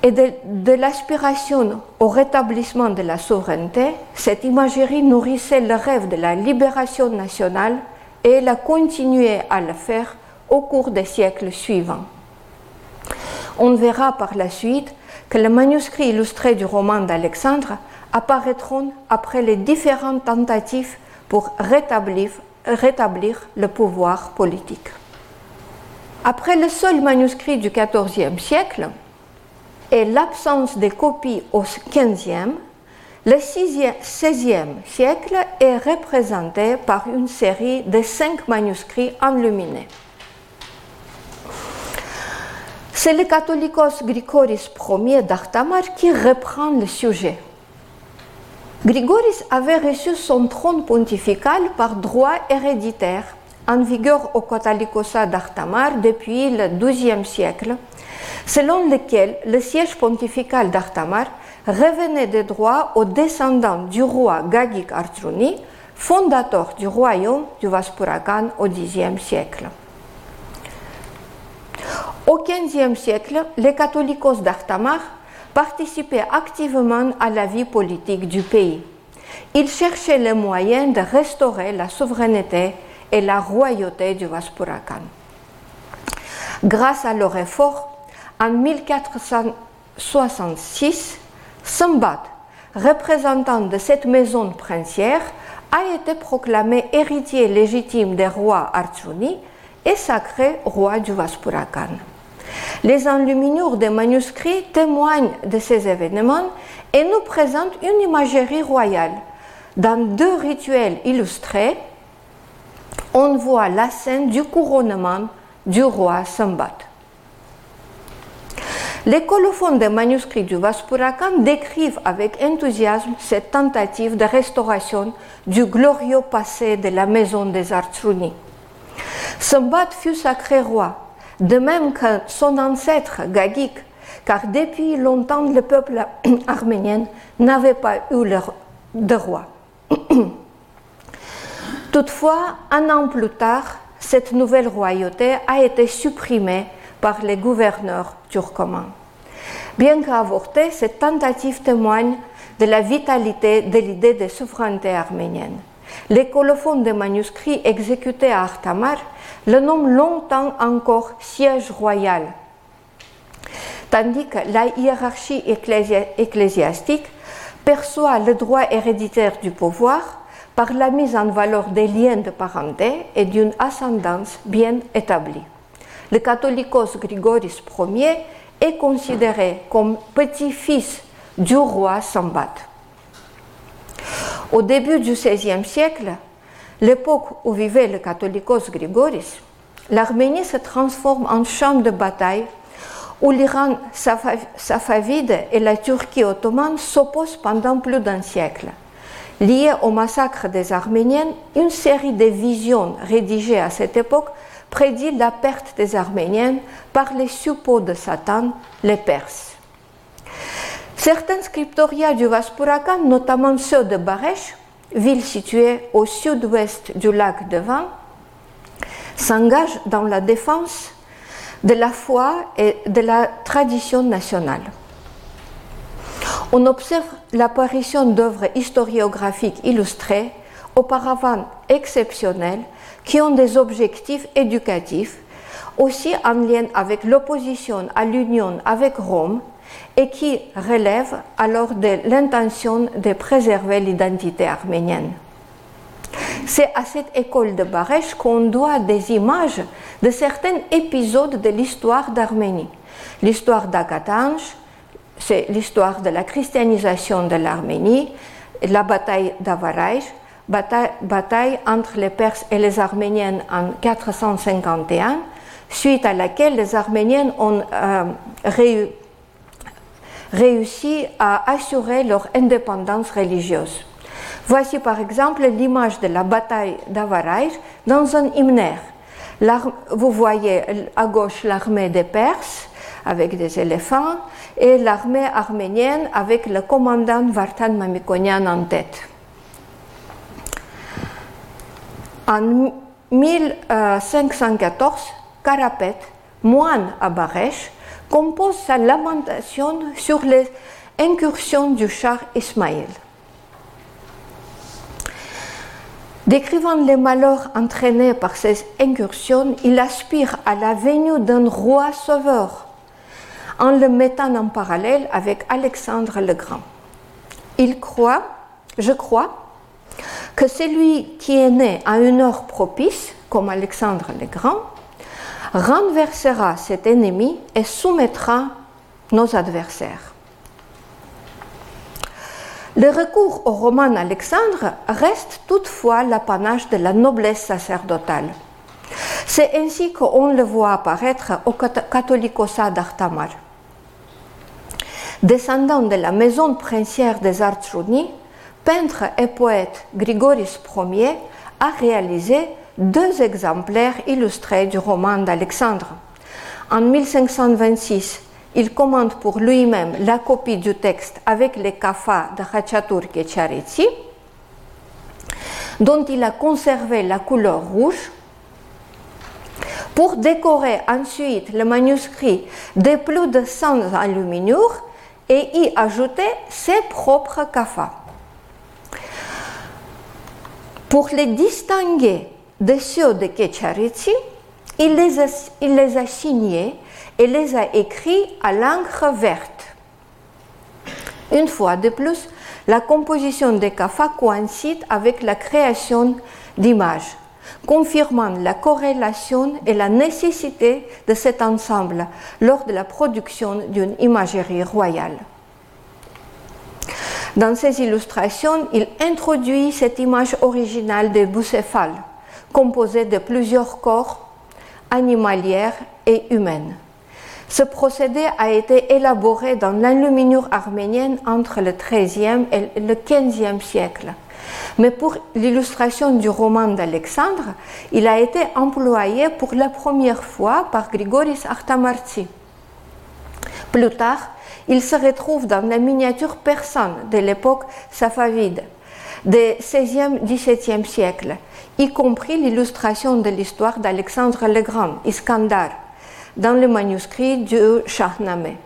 et 0.06 0.12
de, 0.12 0.72
l'aspiration 0.74 1.82
au 2.00 2.10
rétablissement 2.10 2.92
de 2.92 3.02
la 3.02 3.18
souveraineté, 3.18 3.88
cette 4.14 4.44
imagerie 4.44 5.02
nourrissait 5.02 5.62
le 5.62 5.74
rêve 5.74 6.10
de 6.10 6.16
la 6.16 6.36
libération 6.36 7.10
nationale 7.10 7.78
et 8.24 8.34
elle 8.34 8.48
a 8.48 8.56
continué 8.56 9.40
à 9.50 9.62
le 9.62 9.74
faire 9.74 10.16
au 10.48 10.62
cours 10.62 10.92
des 10.92 11.06
siècles 11.06 11.52
suivants. 11.52 12.06
On 13.58 13.74
verra 13.74 14.12
par 14.12 14.38
la 14.38 14.52
suite 14.52 14.94
que 15.28 15.40
les 15.40 15.50
manuscrits 15.50 16.10
illustrés 16.10 16.54
du 16.54 16.66
roman 16.66 17.00
d'Alexandre 17.00 17.80
apparaîtront 18.14 18.94
après 19.10 19.42
les 19.42 19.56
différentes 19.56 20.24
tentatives 20.24 20.98
pour 21.30 21.56
rétablir, 21.58 22.30
rétablir 22.68 23.48
le 23.58 23.70
pouvoir 23.70 24.34
politique. 24.36 24.90
Après 26.24 26.58
le 26.58 26.70
seul 26.70 27.02
manuscrit 27.02 27.58
du 27.58 27.72
XIVe 27.72 28.38
siècle, 28.38 28.92
et 29.92 30.06
l'absence 30.06 30.78
de 30.78 30.90
copies 30.90 31.44
au 31.54 31.62
XVe, 31.62 32.54
le 33.26 33.38
XVIe 33.38 34.84
siècle 34.86 35.36
est 35.60 35.78
représenté 35.78 36.78
par 36.78 37.08
une 37.08 37.28
série 37.28 37.82
de 37.84 38.02
cinq 38.02 38.48
manuscrits 38.48 39.14
enluminés. 39.22 39.88
C'est 42.94 43.14
le 43.14 43.24
catholicos 43.24 44.04
Grigoris 44.04 44.72
Ier 44.90 45.22
d'Artamar 45.22 45.96
qui 45.96 46.12
reprend 46.12 46.72
le 46.72 46.88
sujet. 46.88 47.38
Grigoris 48.86 49.44
avait 49.50 49.78
reçu 49.78 50.16
son 50.16 50.48
trône 50.48 50.86
pontifical 50.86 51.64
par 51.76 51.96
droit 51.96 52.36
héréditaire, 52.50 53.24
en 53.68 53.84
vigueur 53.84 54.36
au 54.36 54.42
Catholicosat 54.42 55.26
d'Artamar 55.26 55.98
depuis 55.98 56.50
le 56.50 56.68
XIIe 56.68 57.26
siècle, 57.26 57.76
selon 58.46 58.90
lequel 58.90 59.38
le 59.46 59.60
siège 59.60 59.96
pontifical 59.96 60.72
d'Artamar 60.72 61.26
revenait 61.68 62.28
des 62.28 62.44
droits 62.44 62.92
aux 62.96 63.06
descendants 63.06 63.84
du 63.84 64.04
roi 64.04 64.44
Gagik 64.50 64.92
Artruni, 64.92 65.56
fondateur 65.96 66.76
du 66.78 66.88
royaume 66.88 67.46
du 67.60 67.68
Vaspurakan 67.68 68.50
au 68.60 68.68
Xe 68.68 69.20
siècle. 69.20 69.70
Au 72.28 72.44
XVe 72.44 72.96
siècle, 72.96 73.46
les 73.58 73.76
catholiques 73.76 74.42
d'Artamar 74.42 75.00
participaient 75.54 76.26
activement 76.32 77.12
à 77.20 77.30
la 77.30 77.46
vie 77.46 77.66
politique 77.66 78.28
du 78.28 78.42
pays. 78.42 78.82
il 79.54 79.70
cherchait 79.70 80.18
les 80.18 80.34
moyens 80.34 80.94
de 80.94 81.02
restaurer 81.02 81.72
la 81.72 81.90
souveraineté 81.90 82.74
et 83.16 83.22
la 83.22 83.40
royauté 83.40 84.14
du 84.14 84.26
Vaspurakan. 84.26 85.02
Grâce 86.66 87.06
à 87.06 87.14
leur 87.14 87.38
effort, 87.38 87.98
en 88.42 88.50
1466, 88.50 91.18
Sambat, 91.64 92.24
représentant 92.76 93.62
de 93.62 93.78
cette 93.78 94.04
maison 94.06 94.50
princière, 94.50 95.22
a 95.72 95.96
été 95.96 96.16
proclamé 96.16 96.90
héritier 96.92 97.48
légitime 97.48 98.18
des 98.18 98.28
rois 98.28 98.70
Artsuni 98.74 99.38
et 99.86 99.96
sacré 99.96 100.60
roi 100.66 101.00
du 101.00 101.14
Vaspurakan. 101.14 101.92
Les 102.84 103.08
enluminures 103.08 103.78
des 103.78 103.90
manuscrits 103.90 104.66
témoignent 104.74 105.32
de 105.46 105.60
ces 105.60 105.88
événements 105.88 106.50
et 106.92 107.06
nous 107.06 107.22
présentent 107.22 107.82
une 107.82 108.02
imagerie 108.02 108.62
royale. 108.62 109.14
Dans 109.78 110.04
deux 110.04 110.36
rituels 110.36 111.00
illustrés, 111.06 111.78
on 113.16 113.38
voit 113.38 113.70
la 113.70 113.90
scène 113.90 114.30
du 114.30 114.44
couronnement 114.44 115.30
du 115.66 115.84
roi 115.84 116.26
Sambat. 116.26 116.78
Les 119.06 119.26
colophones 119.26 119.80
des 119.80 119.88
manuscrits 119.88 120.44
du 120.44 120.58
Vaspurakan 120.58 121.40
décrivent 121.40 122.00
avec 122.04 122.38
enthousiasme 122.44 123.14
cette 123.18 123.52
tentative 123.52 124.18
de 124.18 124.26
restauration 124.26 125.14
du 125.48 125.66
glorieux 125.66 126.22
passé 126.30 126.76
de 126.76 126.90
la 126.90 127.06
maison 127.06 127.46
des 127.46 127.72
Artsruni. 127.72 128.34
Sambat 129.40 129.92
fut 129.92 130.16
sacré 130.16 130.60
roi, 130.60 130.98
de 131.40 131.58
même 131.58 131.94
que 131.94 132.20
son 132.28 132.58
ancêtre 132.58 133.22
Gagik, 133.28 133.78
car 134.26 134.48
depuis 134.48 134.98
longtemps 134.98 135.44
le 135.44 135.62
peuple 135.62 136.06
arménien 136.48 137.06
n'avait 137.40 137.76
pas 137.76 138.00
eu 138.12 138.26
de 138.94 139.16
roi. 139.16 139.46
Toutefois, 141.96 142.58
un 142.72 142.90
an 142.90 143.08
plus 143.08 143.30
tard, 143.30 143.78
cette 144.02 144.34
nouvelle 144.34 144.68
royauté 144.68 145.38
a 145.48 145.64
été 145.64 145.88
supprimée 145.88 146.66
par 147.00 147.22
les 147.22 147.38
gouverneurs 147.38 148.18
turcomans. 148.28 148.92
Bien 149.78 150.02
qu'avortée, 150.02 150.72
cette 150.72 151.00
tentative 151.00 151.62
témoigne 151.62 152.18
de 152.60 152.66
la 152.66 152.82
vitalité 152.82 153.62
de 153.62 153.80
l'idée 153.80 154.14
de 154.14 154.28
souveraineté 154.28 154.90
arménienne. 154.90 155.58
Les 156.10 156.30
colophones 156.30 156.84
des 156.84 156.92
manuscrits 156.92 157.62
exécutés 157.64 158.30
à 158.30 158.42
Artamar 158.42 158.98
le 159.48 159.62
nomment 159.62 159.88
longtemps 159.88 160.54
encore 160.60 161.14
siège 161.22 161.72
royal, 161.72 162.24
tandis 163.90 164.28
que 164.28 164.40
la 164.52 164.66
hiérarchie 164.76 165.46
ecclésiastique 166.18 167.08
perçoit 167.64 168.20
le 168.20 168.36
droit 168.36 168.64
héréditaire 168.70 169.40
du 169.42 169.52
pouvoir 169.52 170.25
par 170.56 170.72
la 170.74 170.90
mise 170.90 171.16
en 171.16 171.28
valeur 171.28 171.70
des 171.70 171.88
liens 171.88 172.18
de 172.18 172.30
parenté 172.30 173.06
et 173.16 173.26
d'une 173.26 173.52
ascendance 173.60 174.40
bien 174.46 174.80
établie. 174.94 175.44
Le 176.12 176.20
catholicos 176.20 176.98
Grigoris 176.98 177.62
Ier 177.78 178.18
est 178.62 178.78
considéré 178.78 179.64
comme 179.70 179.98
petit-fils 180.14 181.02
du 181.38 181.58
roi 181.58 182.00
Sambat. 182.00 182.54
Au 184.52 184.62
début 184.62 185.00
du 185.00 185.12
XVIe 185.12 185.66
siècle, 185.66 186.14
l'époque 186.80 187.44
où 187.44 187.52
vivait 187.52 187.88
le 187.88 188.00
catholicos 188.00 188.72
Grigoris, 188.72 189.38
l'Arménie 189.90 190.46
se 190.46 190.58
transforme 190.58 191.26
en 191.26 191.44
champ 191.44 191.76
de 191.76 191.92
bataille 191.92 192.46
où 193.22 193.32
l'Iran 193.32 193.78
safavide 193.94 195.40
et 195.52 195.60
la 195.60 195.78
Turquie 195.78 196.24
ottomane 196.24 196.78
s'opposent 196.78 197.38
pendant 197.38 197.80
plus 197.80 198.00
d'un 198.00 198.22
siècle. 198.22 198.68
Lié 199.42 199.74
au 199.82 199.92
massacre 199.92 200.48
des 200.48 200.72
Arméniens, 200.72 201.28
une 201.56 201.70
série 201.70 202.14
de 202.14 202.26
visions 202.26 202.96
rédigées 203.02 203.60
à 203.60 203.70
cette 203.70 203.98
époque 203.98 204.30
prédit 204.70 205.12
la 205.12 205.32
perte 205.32 205.76
des 205.78 205.96
Arméniens 205.96 206.56
par 206.94 207.14
les 207.14 207.28
suppôts 207.28 207.82
de 207.82 207.94
Satan, 207.94 208.52
les 208.84 208.98
Perses. 208.98 209.56
Certains 210.96 211.42
scriptoria 211.42 212.14
du 212.14 212.26
Vaspurakan, 212.26 213.04
notamment 213.04 213.58
ceux 213.58 213.84
de 213.84 213.98
Baresh, 213.98 214.56
ville 214.94 215.24
située 215.24 215.82
au 215.94 216.06
sud-ouest 216.06 216.98
du 216.98 217.12
lac 217.12 217.50
de 217.50 217.58
Van, 217.58 217.86
s'engagent 219.18 219.80
dans 219.86 220.04
la 220.04 220.22
défense 220.22 220.92
de 221.64 221.74
la 221.74 221.90
foi 221.90 222.36
et 222.58 222.78
de 222.88 223.02
la 223.02 223.28
tradition 223.44 224.02
nationale. 224.02 224.62
On 226.52 226.66
observe 226.66 227.06
l'apparition 227.34 228.06
d'œuvres 228.06 228.48
historiographiques 228.56 229.60
illustrées, 229.64 230.32
auparavant 230.76 231.46
exceptionnelles, 231.70 232.62
qui 233.04 233.22
ont 233.22 233.32
des 233.32 233.58
objectifs 233.58 234.28
éducatifs, 234.36 235.18
aussi 235.78 236.14
en 236.24 236.34
lien 236.34 236.66
avec 236.74 237.04
l'opposition 237.04 237.88
à 237.96 238.06
l'union 238.06 238.60
avec 238.66 238.98
Rome, 238.98 239.42
et 239.98 240.10
qui 240.10 240.40
relèvent 240.56 241.22
alors 241.38 241.74
de 241.74 242.00
l'intention 242.06 242.88
de 242.96 243.14
préserver 243.14 243.80
l'identité 243.80 244.48
arménienne. 244.48 245.12
C'est 246.46 246.72
à 246.76 246.86
cette 246.86 247.16
école 247.16 247.56
de 247.56 247.64
Baresh 247.64 248.14
qu'on 248.14 248.42
doit 248.42 248.80
des 248.80 249.12
images 249.12 249.62
de 250.02 250.12
certains 250.12 250.60
épisodes 250.72 251.42
de 251.42 251.50
l'histoire 251.50 252.12
d'Arménie. 252.12 252.70
L'histoire 253.24 253.68
d'Akatanj, 253.68 254.42
c'est 255.20 255.48
l'histoire 255.50 256.02
de 256.02 256.10
la 256.10 256.24
christianisation 256.24 257.28
de 257.28 257.36
l'Arménie, 257.36 258.12
la 258.68 258.84
bataille 258.84 259.34
d'Avaraj, 259.40 260.04
bataille, 260.48 261.60
entre 261.66 261.98
les 261.98 262.10
Perses 262.10 262.46
et 262.52 262.58
les 262.58 262.80
Arméniens 262.80 263.40
en 263.52 263.70
451, 263.82 265.20
suite 265.70 266.06
à 266.06 266.14
laquelle 266.14 266.56
les 266.56 266.76
Arméniens 266.76 267.34
ont 267.40 267.64
euh, 267.74 268.86
réussi 270.32 271.06
à 271.18 271.52
assurer 271.52 272.04
leur 272.04 272.28
indépendance 272.36 273.12
religieuse. 273.12 273.86
Voici 274.48 274.80
par 274.80 275.00
exemple 275.00 275.44
l'image 275.48 276.00
de 276.00 276.08
la 276.08 276.24
bataille 276.24 276.78
d'Avaraj 276.88 277.52
dans 277.88 278.16
un 278.16 278.32
hymnaire. 278.34 278.80
Vous 279.90 280.12
voyez 280.12 280.62
à 280.96 281.08
gauche 281.08 281.44
l'armée 281.44 281.90
des 281.90 282.04
Perses 282.04 282.70
avec 283.06 283.38
des 283.38 283.60
éléphants 283.60 284.18
et 284.58 284.78
l'armée 284.78 285.28
arménienne 285.34 286.10
avec 286.14 286.48
le 286.48 286.62
commandant 286.62 287.26
Vartan 287.28 287.74
Mamikonian 287.74 288.46
en 288.48 288.64
tête. 288.64 289.08
En 292.28 292.72
1514, 293.12 295.02
Karapet, 295.44 295.96
moine 296.42 296.94
à 297.00 297.10
Baresh, 297.10 297.72
compose 298.10 298.58
sa 298.58 298.78
lamentation 298.78 299.80
sur 299.96 300.22
les 300.26 300.52
incursions 301.00 301.72
du 301.72 301.88
char 301.88 302.18
Ismaël. 302.34 302.88
Décrivant 306.26 306.76
les 306.76 306.98
malheurs 306.98 307.52
entraînés 307.54 308.16
par 308.16 308.36
ces 308.36 308.66
incursions, 308.82 309.56
il 309.64 309.78
aspire 309.78 310.38
à 310.48 310.56
la 310.56 310.74
venue 310.74 311.20
d'un 311.20 311.48
roi 311.48 311.94
sauveur 311.94 312.65
en 313.60 313.72
le 313.72 313.90
mettant 313.90 314.36
en 314.36 314.48
parallèle 314.48 315.08
avec 315.12 315.46
Alexandre 315.50 316.20
le 316.22 316.34
Grand. 316.34 316.62
Il 317.58 317.80
croit, 317.80 318.24
je 318.78 318.92
crois, 318.92 319.46
que 320.36 320.48
celui 320.48 321.18
qui 321.18 321.38
est 321.38 321.50
né 321.50 321.80
à 321.86 322.00
une 322.00 322.22
heure 322.22 322.46
propice, 322.46 323.14
comme 323.30 323.50
Alexandre 323.50 324.08
le 324.20 324.28
Grand, 324.28 324.62
renversera 325.54 326.58
cet 326.58 326.86
ennemi 326.86 327.40
et 327.56 327.64
soumettra 327.64 328.48
nos 329.12 329.36
adversaires. 329.36 330.14
Le 332.76 332.90
recours 332.90 333.44
au 333.46 333.52
roman 333.52 333.96
Alexandre 333.96 334.74
reste 334.90 335.40
toutefois 335.48 336.04
l'apanage 336.04 336.68
de 336.70 336.76
la 336.76 336.92
noblesse 336.92 337.46
sacerdotale. 337.46 338.28
C'est 339.26 339.56
ainsi 339.56 339.94
qu'on 339.94 340.34
le 340.34 340.44
voit 340.44 340.74
apparaître 340.74 341.40
au 341.46 341.54
catholicosa 341.54 342.70
d'Artamar. 342.72 343.30
Descendant 345.26 345.82
de 345.82 345.96
la 345.96 346.12
maison 346.12 346.54
princière 346.54 347.20
des 347.20 347.42
Artsrouni, 347.42 348.12
peintre 348.64 349.06
et 349.18 349.26
poète 349.26 349.88
Grigoris 349.96 350.60
Ier 350.94 351.16
a 351.60 351.72
réalisé 351.80 352.48
deux 352.78 353.24
exemplaires 353.24 353.96
illustrés 354.06 354.68
du 354.68 354.78
roman 354.78 355.18
d'Alexandre. 355.18 355.88
En 356.70 356.80
1526, 356.82 358.22
il 358.54 358.72
commande 358.72 359.16
pour 359.16 359.40
lui-même 359.40 359.94
la 360.02 360.20
copie 360.20 360.58
du 360.58 360.76
texte 360.76 361.20
avec 361.26 361.56
les 361.56 361.72
kafas 361.72 362.30
de 362.38 362.44
Khachaturk 362.44 363.18
et 363.18 363.26
dont 365.80 366.06
il 366.06 366.24
a 366.24 366.30
conservé 366.30 367.02
la 367.02 367.18
couleur 367.18 367.64
rouge, 367.64 368.12
pour 369.96 370.18
décorer 370.18 370.82
ensuite 370.88 371.52
le 371.52 371.66
manuscrit 371.66 372.44
de 372.76 372.96
plus 372.98 373.28
de 373.28 373.44
100 373.44 373.92
enluminures 373.96 374.84
et 375.30 375.50
y 375.58 375.74
ajouter 375.76 376.28
ses 376.50 376.82
propres 376.90 377.48
kafas. 377.52 377.92
Pour 380.90 381.10
les 381.10 381.28
distinguer 381.28 382.28
de 382.62 382.78
ceux 382.78 383.14
de 383.16 383.28
Kecharetsi, 383.28 384.14
il 384.80 384.96
les, 384.96 385.98
a, 385.98 386.08
signés 386.08 386.76
et 387.18 387.28
les 387.28 387.56
a 387.56 387.76
écrits 387.76 388.26
à 388.44 388.54
l'encre 388.54 389.12
verte. 389.14 389.76
Une 391.32 391.48
fois 391.48 391.76
de 391.76 391.90
plus, 391.90 392.30
la 392.68 392.82
composition 392.82 393.54
des 393.54 393.72
kafas 393.72 394.10
coïncide 394.18 394.84
avec 394.90 395.22
la 395.22 395.36
création 395.36 396.16
d'images, 396.58 397.18
confirmant 397.66 398.34
la 398.40 398.54
corrélation 398.54 399.54
et 399.66 399.74
la 399.74 399.90
nécessité 399.90 400.88
de 401.08 401.14
cet 401.14 401.42
ensemble 401.42 402.08
lors 402.42 402.66
de 402.66 402.74
la 402.74 402.84
production 402.84 403.62
d'une 403.70 403.96
imagerie 404.00 404.64
royale. 404.64 405.18
Dans 407.36 407.56
ses 407.56 407.82
illustrations, 407.82 408.68
il 408.72 408.88
introduit 409.02 409.74
cette 409.74 410.00
image 410.00 410.38
originale 410.42 411.12
des 411.12 411.26
boucéphales, 411.26 412.02
composée 412.54 413.04
de 413.04 413.18
plusieurs 413.18 413.82
corps 413.82 414.30
animalières 414.90 415.76
et 416.06 416.24
humaines. 416.30 416.76
Ce 417.50 417.64
procédé 417.64 418.26
a 418.38 418.52
été 418.52 418.94
élaboré 418.94 419.56
dans 419.56 419.72
l'enluminure 419.72 420.48
arménienne 420.52 421.18
entre 421.26 421.62
le 421.62 421.74
XIIIe 421.74 422.46
et 422.52 422.80
le 422.80 422.96
XVe 422.96 423.62
siècle. 423.62 424.14
Mais 424.78 424.92
pour 424.92 425.18
l'illustration 425.36 426.16
du 426.16 426.30
roman 426.30 426.70
d'Alexandre, 426.70 427.54
il 427.92 428.08
a 428.08 428.20
été 428.20 428.40
employé 428.56 429.30
pour 429.30 429.54
la 429.54 429.70
première 429.70 430.24
fois 430.24 430.68
par 430.72 430.92
Grigoris 430.92 431.46
Artamartsi. 431.46 432.28
Plus 433.72 433.90
tard, 433.90 434.32
il 434.68 434.82
se 434.82 434.96
retrouve 434.96 435.48
dans 435.48 435.68
la 435.68 435.78
miniature 435.78 436.38
persane 436.38 437.10
de 437.12 437.18
l'époque 437.18 437.64
safavide, 437.92 438.64
des 439.24 439.58
16e-17e 439.62 440.86
siècle, 440.86 441.38
y 441.78 441.92
compris 441.92 442.38
l'illustration 442.38 443.18
de 443.18 443.30
l'histoire 443.30 443.80
d'Alexandre 443.80 444.48
le 444.48 444.62
Grand, 444.62 444.96
Iskandar, 445.06 445.72
dans 446.38 446.54
le 446.54 446.68
manuscrit 446.68 447.38
du 447.38 447.60
Shahnameh. 447.86 448.58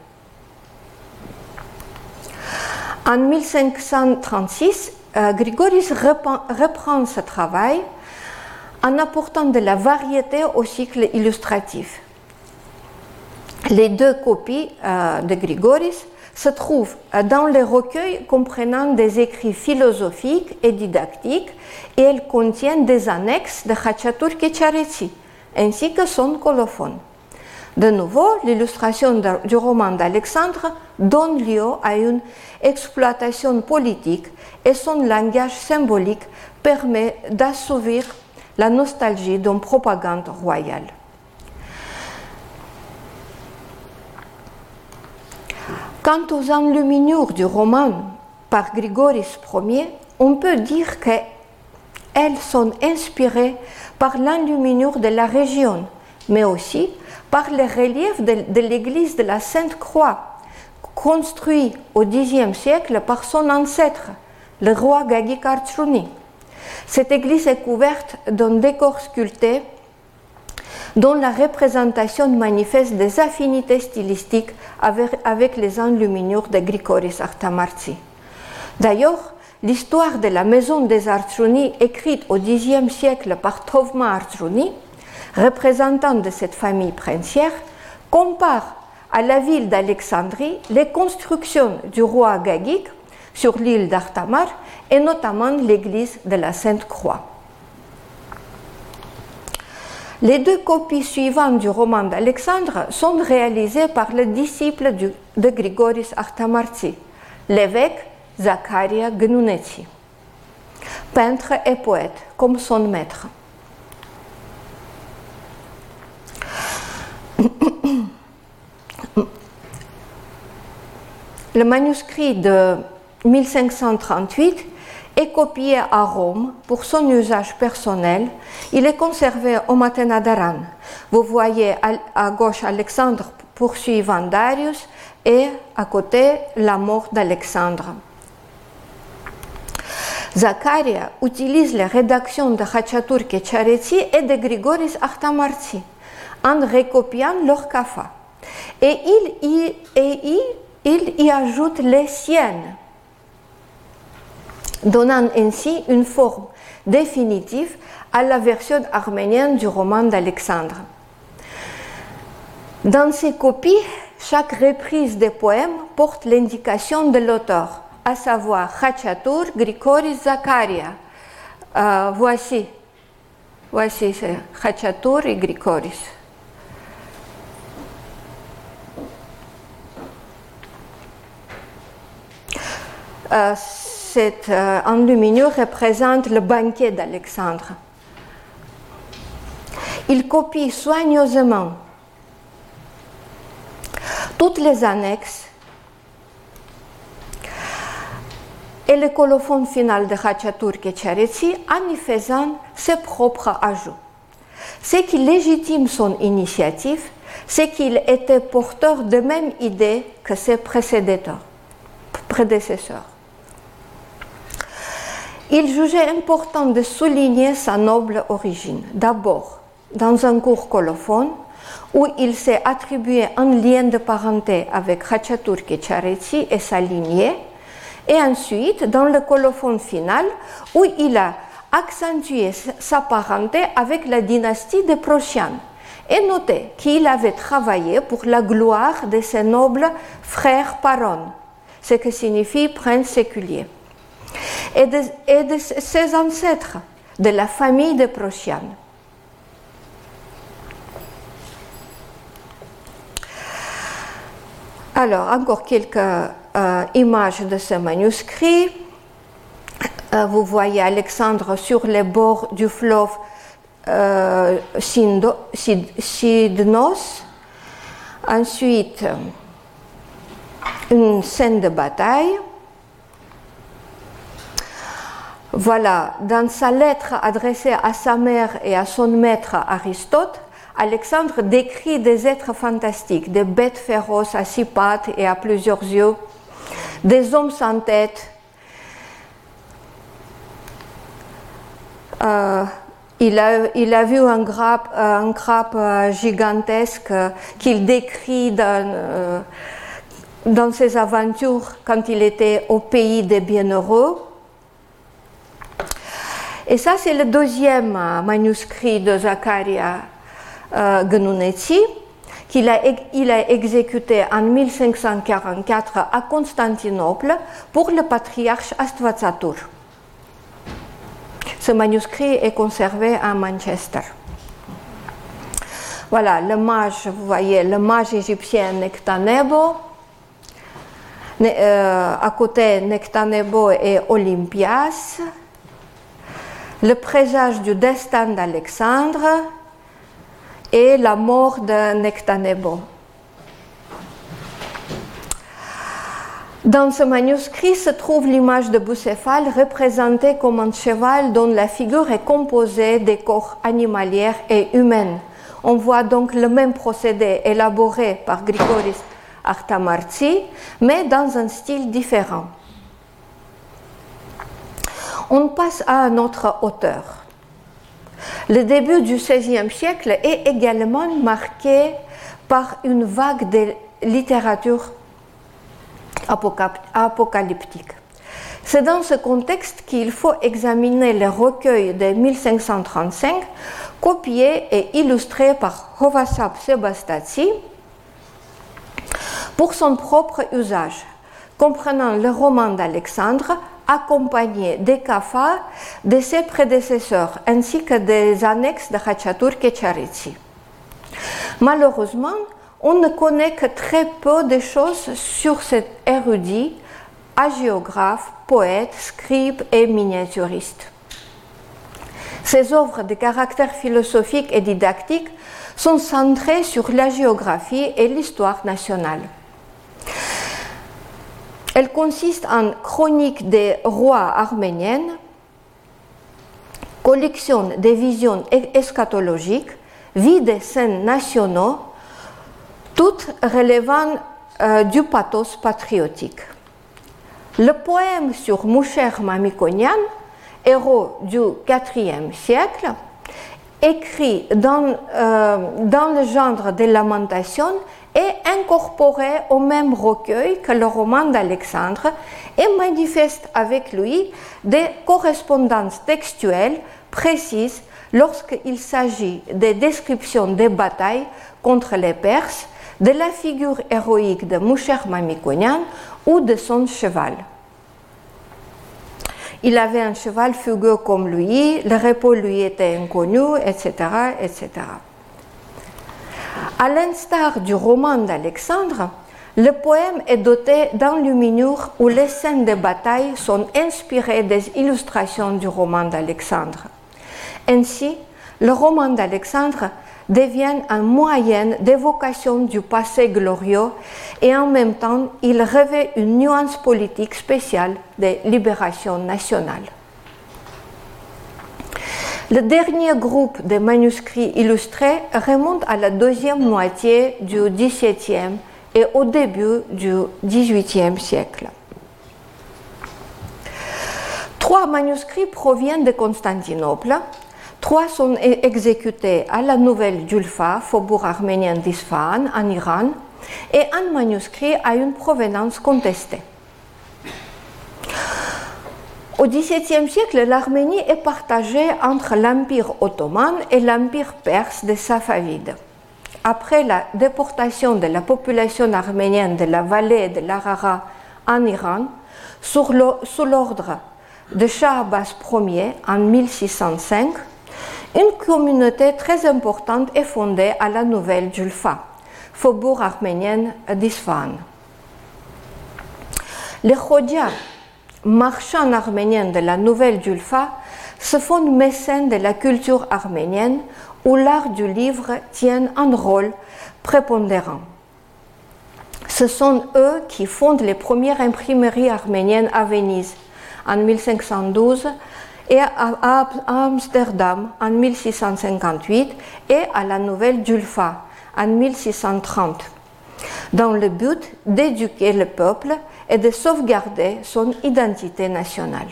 En 3.05 3.17
1536, 3.17 4.91
euh, 5.17 5.33
Grigoris 5.33 5.91
reprend, 5.91 7.05
ce 7.05 7.19
travail 7.19 7.81
en 8.83 8.97
apportant 8.99 9.45
de 9.45 9.59
la 9.59 9.75
variété 9.75 10.43
au 10.53 10.63
cycle 10.63 11.09
illustratif. 11.13 12.01
Les 13.69 13.89
deux 13.89 14.13
copies 14.23 14.69
euh, 14.83 15.21
de 15.21 15.35
Grigoris 15.35 16.05
se 16.35 16.49
trouvent 16.49 16.95
euh, 17.13 17.23
dans 17.23 17.47
les 17.47 17.63
recueils 17.63 18.25
comprenant 18.25 18.93
des 18.93 19.19
écrits 19.19 19.53
philosophiques 19.53 20.57
et 20.63 20.71
didactiques 20.71 21.49
et 21.97 22.01
elles 22.01 22.27
contiennent 22.27 22.85
des 22.85 23.09
annexes 23.09 23.65
de 23.67 23.73
Khachatur 23.73 24.37
Kecharetsi 24.37 25.11
ainsi 25.57 25.93
que 25.93 26.05
son 26.05 26.35
colophone. 26.35 26.97
De 27.77 27.89
nouveau, 27.91 28.27
l'illustration 28.43 29.21
du 29.45 29.55
roman 29.55 29.91
d'Alexandre 29.91 30.73
donne 30.97 31.43
lieu 31.43 31.63
à 31.83 31.97
une 31.97 32.19
exploitation 32.61 33.61
politique 33.61 34.27
et 34.65 34.73
son 34.73 35.03
langage 35.03 35.55
symbolique 35.55 36.27
permet 36.63 37.15
d'assouvir 37.31 38.03
la 38.57 38.69
nostalgie 38.69 39.39
d'une 39.39 39.61
propagande 39.61 40.27
royale. 40.27 40.87
Quant 46.03 46.27
aux 46.31 46.49
enluminures 46.51 47.33
du 47.33 47.45
roman 47.45 47.91
par 48.49 48.73
Grigoris 48.73 49.39
Ier, 49.53 49.89
on 50.17 50.35
peut 50.35 50.57
dire 50.57 50.99
qu'elles 50.99 52.37
sont 52.37 52.71
inspirées 52.81 53.55
par 53.97 54.17
l'enluminure 54.17 54.99
de 54.99 55.07
la 55.07 55.25
région, 55.25 55.85
mais 56.27 56.43
aussi 56.43 56.89
par 57.31 57.49
les 57.51 57.67
reliefs 57.67 58.21
de, 58.21 58.61
l'église 58.61 59.15
de 59.15 59.23
la 59.23 59.39
Sainte-Croix, 59.39 60.19
construit 60.95 61.73
au 61.95 62.03
Xe 62.03 62.53
siècle 62.53 63.01
par 63.05 63.23
son 63.23 63.49
ancêtre, 63.49 64.11
le 64.61 64.73
roi 64.73 65.03
Gagik 65.05 65.45
Artsruni. 65.45 66.07
Cette 66.85 67.11
église 67.11 67.47
est 67.47 67.63
couverte 67.63 68.17
d'un 68.29 68.55
décor 68.55 68.99
sculpté 68.99 69.61
dont 70.95 71.13
la 71.13 71.31
représentation 71.31 72.27
manifeste 72.29 72.93
des 72.93 73.19
affinités 73.19 73.79
stylistiques 73.79 74.51
avec, 74.81 75.55
les 75.57 75.79
enluminures 75.79 76.49
de 76.49 76.59
Grigoris 76.59 77.21
Artamartsi. 77.21 77.95
D'ailleurs, 78.79 79.33
l'histoire 79.63 80.17
de 80.17 80.27
la 80.27 80.43
maison 80.43 80.85
des 80.85 81.07
Artsruni, 81.07 81.73
écrite 81.79 82.25
au 82.29 82.37
Xe 82.37 82.89
siècle 82.89 83.35
par 83.35 83.65
Tovma 83.65 84.13
Artsruni, 84.13 84.71
représentant 85.35 86.15
de 86.15 86.29
cette 86.29 86.55
famille 86.55 86.91
princière, 86.91 87.51
compare 88.09 88.75
à 89.11 89.21
la 89.21 89.39
ville 89.39 89.69
d'Alexandrie 89.69 90.57
les 90.69 90.87
constructions 90.87 91.79
du 91.91 92.01
roi 92.03 92.39
Gagik 92.39 92.87
sur 93.39 93.57
l'île 93.57 93.87
d'Artamar 93.87 94.47
et 94.91 94.99
notamment 94.99 95.51
l'église 95.51 96.19
de 96.25 96.35
la 96.35 96.51
Sainte 96.51 96.85
Croix. 96.85 97.25
Les 100.21 100.39
deux 100.39 100.57
copies 100.57 101.03
suivantes 101.03 101.59
du 101.59 101.69
roman 101.69 102.03
d'Alexandre 102.03 102.87
sont 102.89 103.15
réalisées 103.23 103.87
par 103.87 104.11
le 104.13 104.25
disciple 104.25 104.93
de 105.37 105.49
Grigoris 105.49 106.13
Artamartsi, 106.17 106.95
l'évêque 107.47 108.05
Zakaria 108.41 109.09
Gnunetsi, 109.09 109.85
peintre 111.13 111.53
et 111.65 111.77
poète 111.77 112.21
comme 112.35 112.59
son 112.59 112.89
maître. 112.89 113.27
Le 121.55 121.63
manuscrit 121.63 122.35
de 122.35 122.75
1538 123.25 124.65
est 125.17 125.31
copié 125.31 125.79
à 125.91 126.03
Rome 126.03 126.53
pour 126.67 126.85
son 126.85 127.09
usage 127.09 127.55
personnel. 127.57 128.27
Il 128.71 128.85
est 128.85 128.95
conservé 128.95 129.57
au 129.67 129.75
Matenadaran. 129.75 130.59
Vous 131.11 131.23
voyez 131.23 131.75
à 132.15 132.31
gauche 132.31 132.63
Alexandre 132.63 133.31
poursuivant 133.55 134.21
Darius 134.27 134.87
et 135.25 135.47
à 135.75 135.85
côté 135.85 136.35
la 136.55 136.77
mort 136.77 137.09
d'Alexandre. 137.11 137.95
Zacharia 140.37 141.11
utilise 141.21 141.73
les 141.73 141.85
rédactions 141.85 142.51
de 142.51 142.63
Khachatur 142.63 143.27
Kecharetsi 143.27 143.97
et 144.13 144.21
de 144.21 144.35
Grigoris 144.35 144.97
Artamartsi 145.01 145.81
en 146.45 146.61
recopiant 146.61 147.33
leur 147.45 147.67
kafa. 147.67 148.11
Et 148.81 148.97
il 149.43 151.25
y 151.25 151.31
ajoute 151.31 151.79
les 151.79 152.07
siennes, 152.07 152.75
donnant 154.83 155.27
ainsi 155.35 155.83
une 155.87 156.05
forme 156.05 156.45
définitive 156.85 157.75
à 158.11 158.23
la 158.23 158.39
version 158.39 158.81
arménienne 158.91 159.57
du 159.57 159.67
roman 159.67 160.03
d'Alexandre. 160.03 160.75
Dans 162.83 163.11
ces 163.11 163.33
copies, 163.33 163.75
chaque 164.19 164.53
reprise 164.53 165.17
des 165.17 165.29
poèmes 165.29 165.77
porte 165.95 166.25
l'indication 166.25 167.11
de 167.11 167.19
l'auteur, 167.19 167.81
à 168.05 168.15
savoir 168.15 168.79
Khachatur 168.79 169.45
Grigoris 169.55 170.23
Zakaria. 170.23 170.93
Euh, 171.75 172.11
voici, 172.15 172.65
voici 173.71 174.13
c'est 174.13 174.37
Khachatur 174.61 175.25
et 175.25 175.35
Grigoris. 175.35 176.03
Euh, 183.31 183.53
cette 184.19 184.49
euh, 184.49 184.81
enluminure 184.85 185.55
représente 185.55 186.27
le 186.27 186.41
banquet 186.41 186.91
d'Alexandre. 186.91 187.69
Il 190.09 190.27
copie 190.27 190.71
soigneusement 190.71 191.71
toutes 194.37 194.57
les 194.57 194.83
annexes 194.83 195.45
et 198.89 198.97
le 198.97 199.07
colophone 199.07 199.65
final 199.65 200.09
de 200.09 200.15
Kecharetsi 200.77 201.55
en 201.69 201.89
y 201.89 201.95
faisant 201.95 202.59
ses 202.75 202.97
propres 202.97 203.57
ajouts. 203.61 203.95
Ce 204.83 204.97
qui 204.97 205.17
légitime 205.19 205.87
son 205.87 206.19
initiative, 206.19 207.03
c'est 207.47 207.69
qu'il 207.69 208.03
était 208.05 208.41
porteur 208.41 209.03
de 209.03 209.21
même 209.21 209.53
idée 209.61 210.05
que 210.25 210.35
ses 210.35 210.57
prédécesseurs. 212.27 213.05
Il 215.51 215.67
jugeait 215.67 216.09
important 216.09 216.67
de 216.67 216.81
souligner 216.83 217.55
sa 217.55 217.77
noble 217.77 218.23
origine. 218.29 218.83
D'abord, 218.93 219.59
dans 219.95 220.25
un 220.25 220.39
cours 220.39 220.69
colophone, 220.69 221.29
où 221.93 222.07
il 222.17 222.35
s'est 222.35 222.61
attribué 222.65 223.25
un 223.35 223.55
lien 223.55 223.83
de 223.83 223.97
parenté 223.97 224.67
avec 224.71 225.07
Khachatur 225.07 225.65
Kecharetsi 225.65 226.47
et 226.51 226.59
sa 226.59 226.79
lignée, 226.79 227.35
et 228.07 228.15
ensuite 228.15 228.83
dans 228.83 229.05
le 229.05 229.21
colophone 229.21 229.79
final, 229.79 230.25
où 230.75 230.85
il 230.97 231.17
a 231.17 231.33
accentuait 231.71 232.53
sa 232.79 233.01
parenté 233.01 233.59
avec 233.75 234.07
la 234.07 234.21
dynastie 234.21 234.83
des 234.83 234.95
Prochianes 234.95 235.59
et 236.09 236.27
notait 236.27 236.71
qu'il 236.77 237.05
avait 237.05 237.33
travaillé 237.33 238.01
pour 238.01 238.21
la 238.25 238.41
gloire 238.41 239.07
de 239.07 239.21
ses 239.21 239.43
nobles 239.43 239.87
frères 240.23 240.77
parons, 240.81 241.27
ce 241.81 241.93
qui 241.95 242.11
signifie 242.11 242.69
prince 242.69 243.07
séculier, 243.07 243.67
et 244.75 244.85
de, 244.85 244.99
de 245.43 245.57
ses 245.57 246.15
ancêtres 246.15 246.77
de 247.17 247.29
la 247.29 247.47
famille 247.47 247.95
des 247.95 248.07
Prochianes. 248.07 248.75
Alors, 254.95 255.29
encore 255.31 255.63
quelques 255.63 255.95
euh, 255.95 256.83
images 256.93 257.41
de 257.41 257.57
ce 257.57 257.75
manuscrit. 257.75 258.69
Euh, 260.13 260.25
vous 260.25 260.43
voyez 260.43 260.81
Alexandre 260.81 261.55
sur 261.55 261.87
les 261.87 262.03
bords 262.03 262.49
du 262.51 262.67
fleuve 262.67 263.11
euh, 263.87 264.57
Sidnos. 264.77 265.35
Ensuite, 268.27 269.05
une 270.91 271.23
scène 271.23 271.61
de 271.61 271.69
bataille. 271.69 272.37
Voilà, 275.51 276.13
dans 276.21 276.47
sa 276.47 276.69
lettre 276.69 277.15
adressée 277.23 277.75
à 277.81 277.93
sa 277.93 278.17
mère 278.17 278.59
et 278.63 278.75
à 278.75 278.85
son 278.85 279.07
maître 279.07 279.55
Aristote, 279.55 280.39
Alexandre 280.77 281.41
décrit 281.41 281.99
des 281.99 282.27
êtres 282.27 282.53
fantastiques, 282.53 283.31
des 283.31 283.43
bêtes 283.43 283.77
féroces 283.77 284.35
à 284.35 284.45
six 284.45 284.65
pattes 284.65 285.09
et 285.17 285.25
à 285.25 285.35
plusieurs 285.35 285.81
yeux, 285.81 286.15
des 287.03 287.33
hommes 287.33 287.49
sans 287.49 287.79
tête. 287.79 288.31
Euh, 292.23 292.63
il, 293.19 293.39
a, 293.39 294.03
vu 294.05 294.19
un 294.19 294.45
crabe, 294.45 295.75
euh, 295.75 296.11
gigantesque 296.11 297.11
qu'il 297.57 297.85
décrit 297.85 298.55
euh, 298.59 299.39
dans, 300.45 300.71
ses 300.71 300.95
aventures 300.95 301.75
quand 301.83 302.07
il 302.07 302.21
était 302.21 302.65
au 302.69 302.79
pays 302.79 303.23
des 303.23 303.41
bienheureux. 303.41 304.28
Et 306.71 306.77
ça, 306.77 306.97
c'est 306.97 307.15
le 307.15 307.25
deuxième 307.25 307.93
manuscrit 308.23 308.99
de 308.99 309.17
Zacharia 309.17 310.01
euh, 310.75 311.03
qu'il 312.47 312.69
a, 312.69 312.81
il 313.11 313.31
a 313.31 313.49
exécuté 313.49 314.23
en 314.31 314.43
1544 314.43 315.97
à 316.11 316.21
Constantinople 316.29 317.35
pour 317.73 317.89
le 317.89 318.03
patriarche 318.03 318.75
Astvatsatur. 318.77 319.55
Ce 321.59 321.71
manuscrit 321.71 322.35
est 322.35 322.53
conservé 322.53 323.15
à 323.15 323.33
Manchester. 323.33 324.01
Voilà, 326.11 326.39
le 326.39 326.55
mage, 326.55 327.07
vous 327.07 327.25
voyez, 327.25 327.63
le 327.63 327.79
mage 327.79 328.13
égyptien 328.13 328.73
Nectanebo. 328.73 329.75
Euh, 331.41 332.15
à 332.21 332.31
côté, 332.37 332.81
Nectanebo 332.81 333.71
et 333.71 333.99
Olympias. 334.07 335.19
Le 336.81 336.93
présage 336.93 337.61
du 337.61 337.75
destin 337.75 338.27
d'Alexandre 338.27 339.19
et 340.71 340.95
la 340.95 341.17
mort 341.17 341.59
de 341.59 341.93
Nectanebo. 341.99 342.79
Dans 346.63 346.89
ce 346.91 347.03
manuscrit 347.03 347.75
se 347.75 347.89
trouve 347.89 348.27
l'image 348.27 348.71
de 348.71 348.79
Bucéphale 348.79 349.49
représentée 349.53 350.37
comme 350.37 350.61
un 350.61 350.71
cheval 350.71 351.33
dont 351.33 351.47
la 351.47 351.67
figure 351.67 352.09
est 352.11 352.23
composée 352.23 352.99
des 352.99 353.17
corps 353.17 353.57
animaliers 353.61 354.31
et 354.49 354.69
humains. 354.71 355.19
On 355.65 355.75
voit 355.75 356.03
donc 356.03 356.33
le 356.33 356.47
même 356.47 356.71
procédé 356.71 357.41
élaboré 357.43 358.21
par 358.25 358.45
Grigoris 358.45 359.03
Artamartsi, 359.43 360.43
mais 360.79 361.03
dans 361.03 361.37
un 361.37 361.49
style 361.49 361.91
différent. 361.91 362.45
On 365.29 365.47
passe 365.49 365.83
à 365.85 366.05
un 366.05 366.17
autre 366.17 366.57
auteur. 366.61 367.03
Le 368.49 368.63
début 368.63 369.01
du 369.01 369.15
XVIe 369.15 369.69
siècle 369.69 370.17
est 370.23 370.47
également 370.47 371.07
marqué 371.15 371.91
par 372.47 372.77
une 372.83 373.03
vague 373.03 373.49
de 373.49 373.73
littérature 374.01 374.91
apocalyptique. 376.93 377.91
C'est 378.63 378.81
dans 378.81 379.03
ce 379.03 379.13
contexte 379.13 379.83
qu'il 379.85 380.11
faut 380.11 380.33
examiner 380.41 381.13
les 381.13 381.27
recueils 381.27 381.93
de 381.93 382.11
1535 382.11 383.35
copiés 384.01 384.63
et 384.71 384.97
illustrés 384.97 385.53
par 385.53 385.89
Hovasap 385.99 386.57
Sebastati 386.57 387.49
pour 389.57 389.73
son 389.73 389.95
propre 389.95 390.45
usage, 390.53 391.05
comprenant 391.57 392.15
le 392.15 392.29
roman 392.29 392.69
d'Alexandre 392.69 393.57
accompagné 393.89 394.77
des 394.77 394.99
kafa 394.99 395.59
de 396.05 396.21
ses 396.21 396.43
prédécesseurs 396.43 397.39
ainsi 397.47 397.83
que 397.83 397.95
des 397.95 398.45
annexes 398.45 398.91
de 398.91 398.97
Hachatur 399.03 399.57
Kecharitsi. 399.57 400.35
Malheureusement, 401.59 402.37
on 402.81 402.93
ne 402.93 403.09
connaît 403.09 403.55
que 403.55 403.65
très 403.65 404.05
peu 404.21 404.43
de 404.43 404.59
choses 404.59 405.13
sur 405.15 405.61
cet 405.63 405.87
érudit, 406.05 406.75
hagiographe, 407.35 408.31
poète, 408.47 408.93
scribe 408.93 409.63
et 409.71 409.87
miniaturiste. 409.87 410.91
Ses 412.43 412.73
œuvres 412.73 413.03
de 413.03 413.15
caractère 413.15 413.71
philosophique 413.71 414.49
et 414.51 414.61
didactique 414.61 415.27
sont 415.75 415.97
centrées 415.97 416.63
sur 416.63 416.91
la 416.91 417.09
géographie 417.09 417.91
et 417.97 418.07
l'histoire 418.07 418.65
nationale. 418.65 419.21
Elle 421.79 421.93
consiste 421.93 422.45
en 422.45 422.71
chronique 422.83 423.47
des 423.47 423.77
rois 423.85 424.33
arméniennes, 424.35 425.11
collection 427.01 427.69
des 427.77 427.93
visions 427.95 428.43
eschatologiques, 428.51 429.71
vie 430.13 430.41
des 430.41 430.59
scènes 430.59 431.05
nationaux, 431.05 431.77
toutes 432.95 433.27
relevant 433.41 434.19
euh, 434.59 434.83
du 434.83 435.03
pathos 435.03 435.55
patriotique. 435.55 436.41
Le 437.57 437.71
poème 437.71 438.33
sur 438.33 438.65
Moucher 438.65 439.11
Mamikonian, 439.21 440.01
héros 440.65 441.19
du 441.21 441.39
IVe 441.65 442.33
siècle, 442.33 442.91
écrit 443.81 444.47
dans, 444.55 444.95
euh, 445.13 445.57
dans 445.83 446.19
le 446.19 446.25
genre 446.27 446.73
des 446.73 446.87
lamentations, 446.87 447.75
est 448.15 448.35
incorporé 448.59 449.27
au 449.49 449.59
même 449.59 449.93
recueil 449.93 450.61
que 450.61 450.71
le 450.71 450.85
roman 450.85 451.25
d'Alexandre 451.25 452.11
et 452.57 452.77
manifeste 452.77 453.49
avec 453.53 453.93
lui 453.93 454.31
des 454.63 454.85
correspondances 455.05 456.03
textuelles 456.05 456.79
précises 457.11 457.81
lorsqu'il 458.11 458.79
s'agit 458.79 459.41
des 459.53 459.75
descriptions 459.75 460.47
des 460.47 460.69
batailles 460.69 461.27
contre 461.61 461.95
les 461.95 462.13
Perses, 462.13 462.67
de 462.99 463.11
la 463.11 463.29
figure 463.29 463.79
héroïque 463.89 464.47
de 464.47 464.57
Moucher 464.57 464.97
Mamikonian 465.07 465.81
ou 466.25 466.41
de 466.41 466.55
son 466.55 466.85
cheval. 466.85 467.33
Il 469.61 469.77
avait 469.77 470.01
un 470.01 470.13
cheval 470.13 470.53
fugueux 470.53 470.97
comme 470.97 471.27
lui, 471.27 471.81
le 471.81 471.95
repos 471.95 472.33
lui 472.33 472.61
était 472.61 472.95
inconnu, 472.95 473.57
etc. 473.65 473.93
etc. 474.41 474.69
À 476.77 476.87
l'instar 476.87 477.59
du 477.59 477.75
roman 477.75 478.19
d'Alexandre, 478.19 479.09
le 479.57 479.71
poème 479.71 480.21
est 480.27 480.37
doté 480.37 480.87
d'enluminures 480.93 481.91
où 481.99 482.07
les 482.07 482.29
scènes 482.29 482.63
de 482.63 482.75
bataille 482.75 483.35
sont 483.35 483.67
inspirées 483.75 484.43
des 484.43 484.69
illustrations 484.77 485.57
du 485.57 485.67
roman 485.67 486.05
d'Alexandre. 486.05 486.85
Ainsi, 487.67 488.17
le 488.61 488.71
roman 488.71 489.09
d'Alexandre 489.09 489.89
devient 490.29 490.83
un 490.89 491.01
moyen 491.01 491.71
d'évocation 491.79 492.59
du 492.59 492.81
passé 492.81 493.29
glorieux 493.29 493.89
et 494.41 494.55
en 494.55 494.67
même 494.67 494.93
temps 494.93 495.29
il 495.41 495.61
revêt 495.61 496.11
une 496.15 496.37
nuance 496.37 496.77
politique 496.77 497.33
spéciale 497.33 497.95
de 498.19 498.35
libération 498.45 499.17
nationale. 499.17 499.83
Le 502.51 502.61
dernier 502.61 503.15
groupe 503.15 503.65
de 503.65 503.77
manuscrits 503.77 504.53
illustrés 504.55 505.21
remonte 505.33 505.83
à 505.87 505.97
la 505.97 506.09
deuxième 506.09 506.59
moitié 506.59 507.35
du 507.41 507.69
XVIIe 507.69 508.57
et 508.95 509.05
au 509.13 509.23
début 509.23 509.81
du 509.91 510.13
XVIIIe 510.43 511.19
siècle. 511.19 511.67
Trois 514.57 514.87
manuscrits 514.87 515.45
proviennent 515.45 516.03
de 516.03 516.11
Constantinople. 516.11 517.15
Trois 517.81 518.09
sont 518.09 518.35
exécutés 518.35 519.45
à 519.49 519.61
la 519.61 519.77
Nouvelle 519.77 520.27
Julfa, 520.27 520.81
faubourg 520.81 521.25
arménien 521.25 521.75
d'Isfahan, 521.75 522.45
en 522.53 522.69
Iran, 522.69 523.09
et 523.73 523.83
un 523.93 524.11
manuscrit 524.11 524.75
a 524.83 524.95
une 524.95 525.13
provenance 525.13 525.79
contestée. 525.79 526.41
Au 529.37 529.47
XVIIe 529.47 530.09
siècle, 530.09 530.43
l'Arménie 530.45 530.99
est 531.07 531.23
partagée 531.23 531.89
entre 532.03 532.35
l'Empire 532.35 532.95
ottoman 532.99 533.55
et 533.71 533.79
l'Empire 533.79 534.33
perse 534.33 534.83
des 534.83 534.97
Safavides. 534.97 535.75
Après 536.43 536.83
la 536.83 537.05
déportation 537.13 537.95
de 537.95 538.07
la 538.07 538.19
population 538.19 538.91
arménienne 538.91 539.55
de 539.55 539.63
la 539.63 539.81
vallée 539.81 540.27
de 540.27 540.41
l'Arara 540.41 541.05
en 541.47 541.65
Iran, 541.65 542.07
sous 542.61 542.91
l'ordre 542.91 543.99
de 544.53 544.67
Shah 544.67 544.99
Abbas 544.99 545.35
Ier 545.51 545.93
en 546.05 546.17
1605, 546.17 547.29
une 548.15 548.31
communauté 548.37 549.15
très 549.15 549.45
importante 549.45 550.09
est 550.15 550.23
fondée 550.23 550.73
à 550.79 550.89
la 550.89 551.03
nouvelle 551.03 551.53
Julfa, 551.53 552.05
faubourg 552.53 553.01
arménienne 553.01 553.73
d'Isfahan. 553.93 554.53
Les 556.83 556.95
Khodia, 556.95 557.49
marchands 558.25 558.91
arméniens 558.93 559.51
de 559.51 559.59
la 559.59 559.77
nouvelle 559.77 560.23
Julfa, 560.23 560.71
se 561.19 561.37
font 561.37 561.69
mécènes 561.69 562.29
de 562.29 562.37
la 562.37 562.53
culture 562.53 563.05
arménienne 563.11 563.79
où 564.25 564.35
l'art 564.35 564.69
du 564.69 564.87
livre 564.87 565.35
tient 565.51 565.89
un 565.95 566.15
rôle 566.15 566.51
prépondérant. 567.03 567.81
Ce 569.27 569.47
sont 569.47 569.83
eux 569.95 570.23
qui 570.27 570.45
fondent 570.45 570.81
les 570.81 570.93
premières 570.93 571.41
imprimeries 571.41 572.09
arméniennes 572.09 572.69
à 572.73 572.85
Venise 572.85 573.35
en 573.85 573.97
1512 573.97 575.07
et 575.69 575.79
à 575.79 576.47
Amsterdam 576.67 577.69
en 577.79 577.89
1658 577.89 579.35
et 579.69 579.75
à 579.93 580.03
la 580.03 580.19
Nouvelle 580.19 580.65
Julfa 580.65 581.25
en 581.55 581.67
1630, 581.67 582.83
dans 583.73 583.91
le 583.91 584.09
but 584.09 584.51
d'éduquer 584.65 585.33
le 585.33 585.45
peuple 585.45 585.95
et 586.29 586.37
de 586.37 586.51
sauvegarder 586.51 587.37
son 587.43 587.73
identité 587.83 588.49
nationale. 588.49 589.07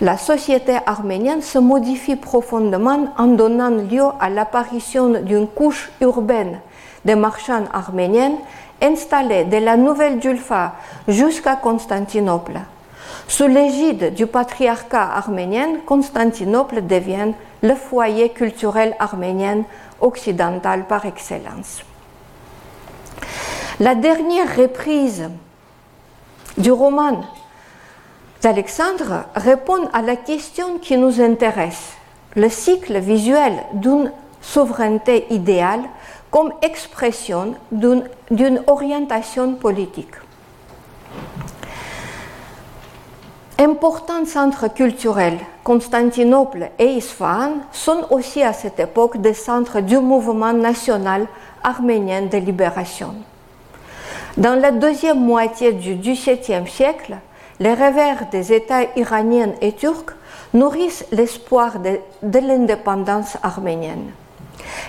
La 0.00 0.18
société 0.18 0.76
arménienne 0.84 1.40
se 1.40 1.58
modifie 1.58 2.16
profondément 2.16 3.14
en 3.16 3.28
donnant 3.28 3.70
lieu 3.70 4.04
à 4.20 4.28
l'apparition 4.28 5.08
d'une 5.08 5.46
couche 5.46 5.90
urbaine 6.00 6.60
des 7.04 7.14
marchands 7.14 7.64
arméniennes 7.72 8.36
installés 8.82 9.44
de 9.44 9.56
la 9.58 9.76
Nouvelle 9.76 10.20
Julfa 10.20 10.74
jusqu'à 11.06 11.56
Constantinople. 11.56 12.58
Sous 13.28 13.46
l'égide 13.46 14.14
du 14.14 14.26
patriarcat 14.26 15.10
arménien, 15.14 15.80
Constantinople 15.86 16.86
devient 16.86 17.32
le 17.62 17.74
foyer 17.74 18.30
culturel 18.30 18.94
arménien 18.98 19.64
occidental 20.00 20.86
par 20.86 21.06
excellence. 21.06 21.82
La 23.80 23.94
dernière 23.94 24.56
reprise 24.56 25.28
du 26.58 26.70
roman 26.70 27.22
d'Alexandre 28.42 29.24
répond 29.34 29.88
à 29.92 30.02
la 30.02 30.16
question 30.16 30.78
qui 30.78 30.96
nous 30.96 31.20
intéresse, 31.20 31.94
le 32.36 32.48
cycle 32.48 32.98
visuel 32.98 33.54
d'une 33.72 34.12
souveraineté 34.40 35.26
idéale 35.30 35.82
comme 36.30 36.52
expression 36.62 37.54
d'une 37.72 38.62
orientation 38.66 39.54
politique. 39.54 40.14
Importants 43.58 44.26
centres 44.26 44.66
culturels, 44.66 45.38
Constantinople 45.62 46.70
et 46.80 46.94
Isfahan 46.94 47.52
sont 47.70 48.04
aussi 48.10 48.42
à 48.42 48.52
cette 48.52 48.80
époque 48.80 49.18
des 49.18 49.32
centres 49.32 49.80
du 49.80 49.96
mouvement 49.98 50.52
national 50.52 51.28
arménien 51.62 52.22
de 52.22 52.36
libération. 52.36 53.14
Dans 54.36 54.60
la 54.60 54.72
deuxième 54.72 55.20
moitié 55.20 55.72
du 55.72 55.94
XVIIe 55.94 56.66
siècle, 56.66 57.14
les 57.60 57.74
revers 57.74 58.28
des 58.32 58.52
États 58.52 58.86
iraniens 58.96 59.52
et 59.60 59.70
turcs 59.70 60.16
nourrissent 60.52 61.06
l'espoir 61.12 61.78
de, 61.78 62.00
de 62.24 62.38
l'indépendance 62.40 63.36
arménienne. 63.44 64.10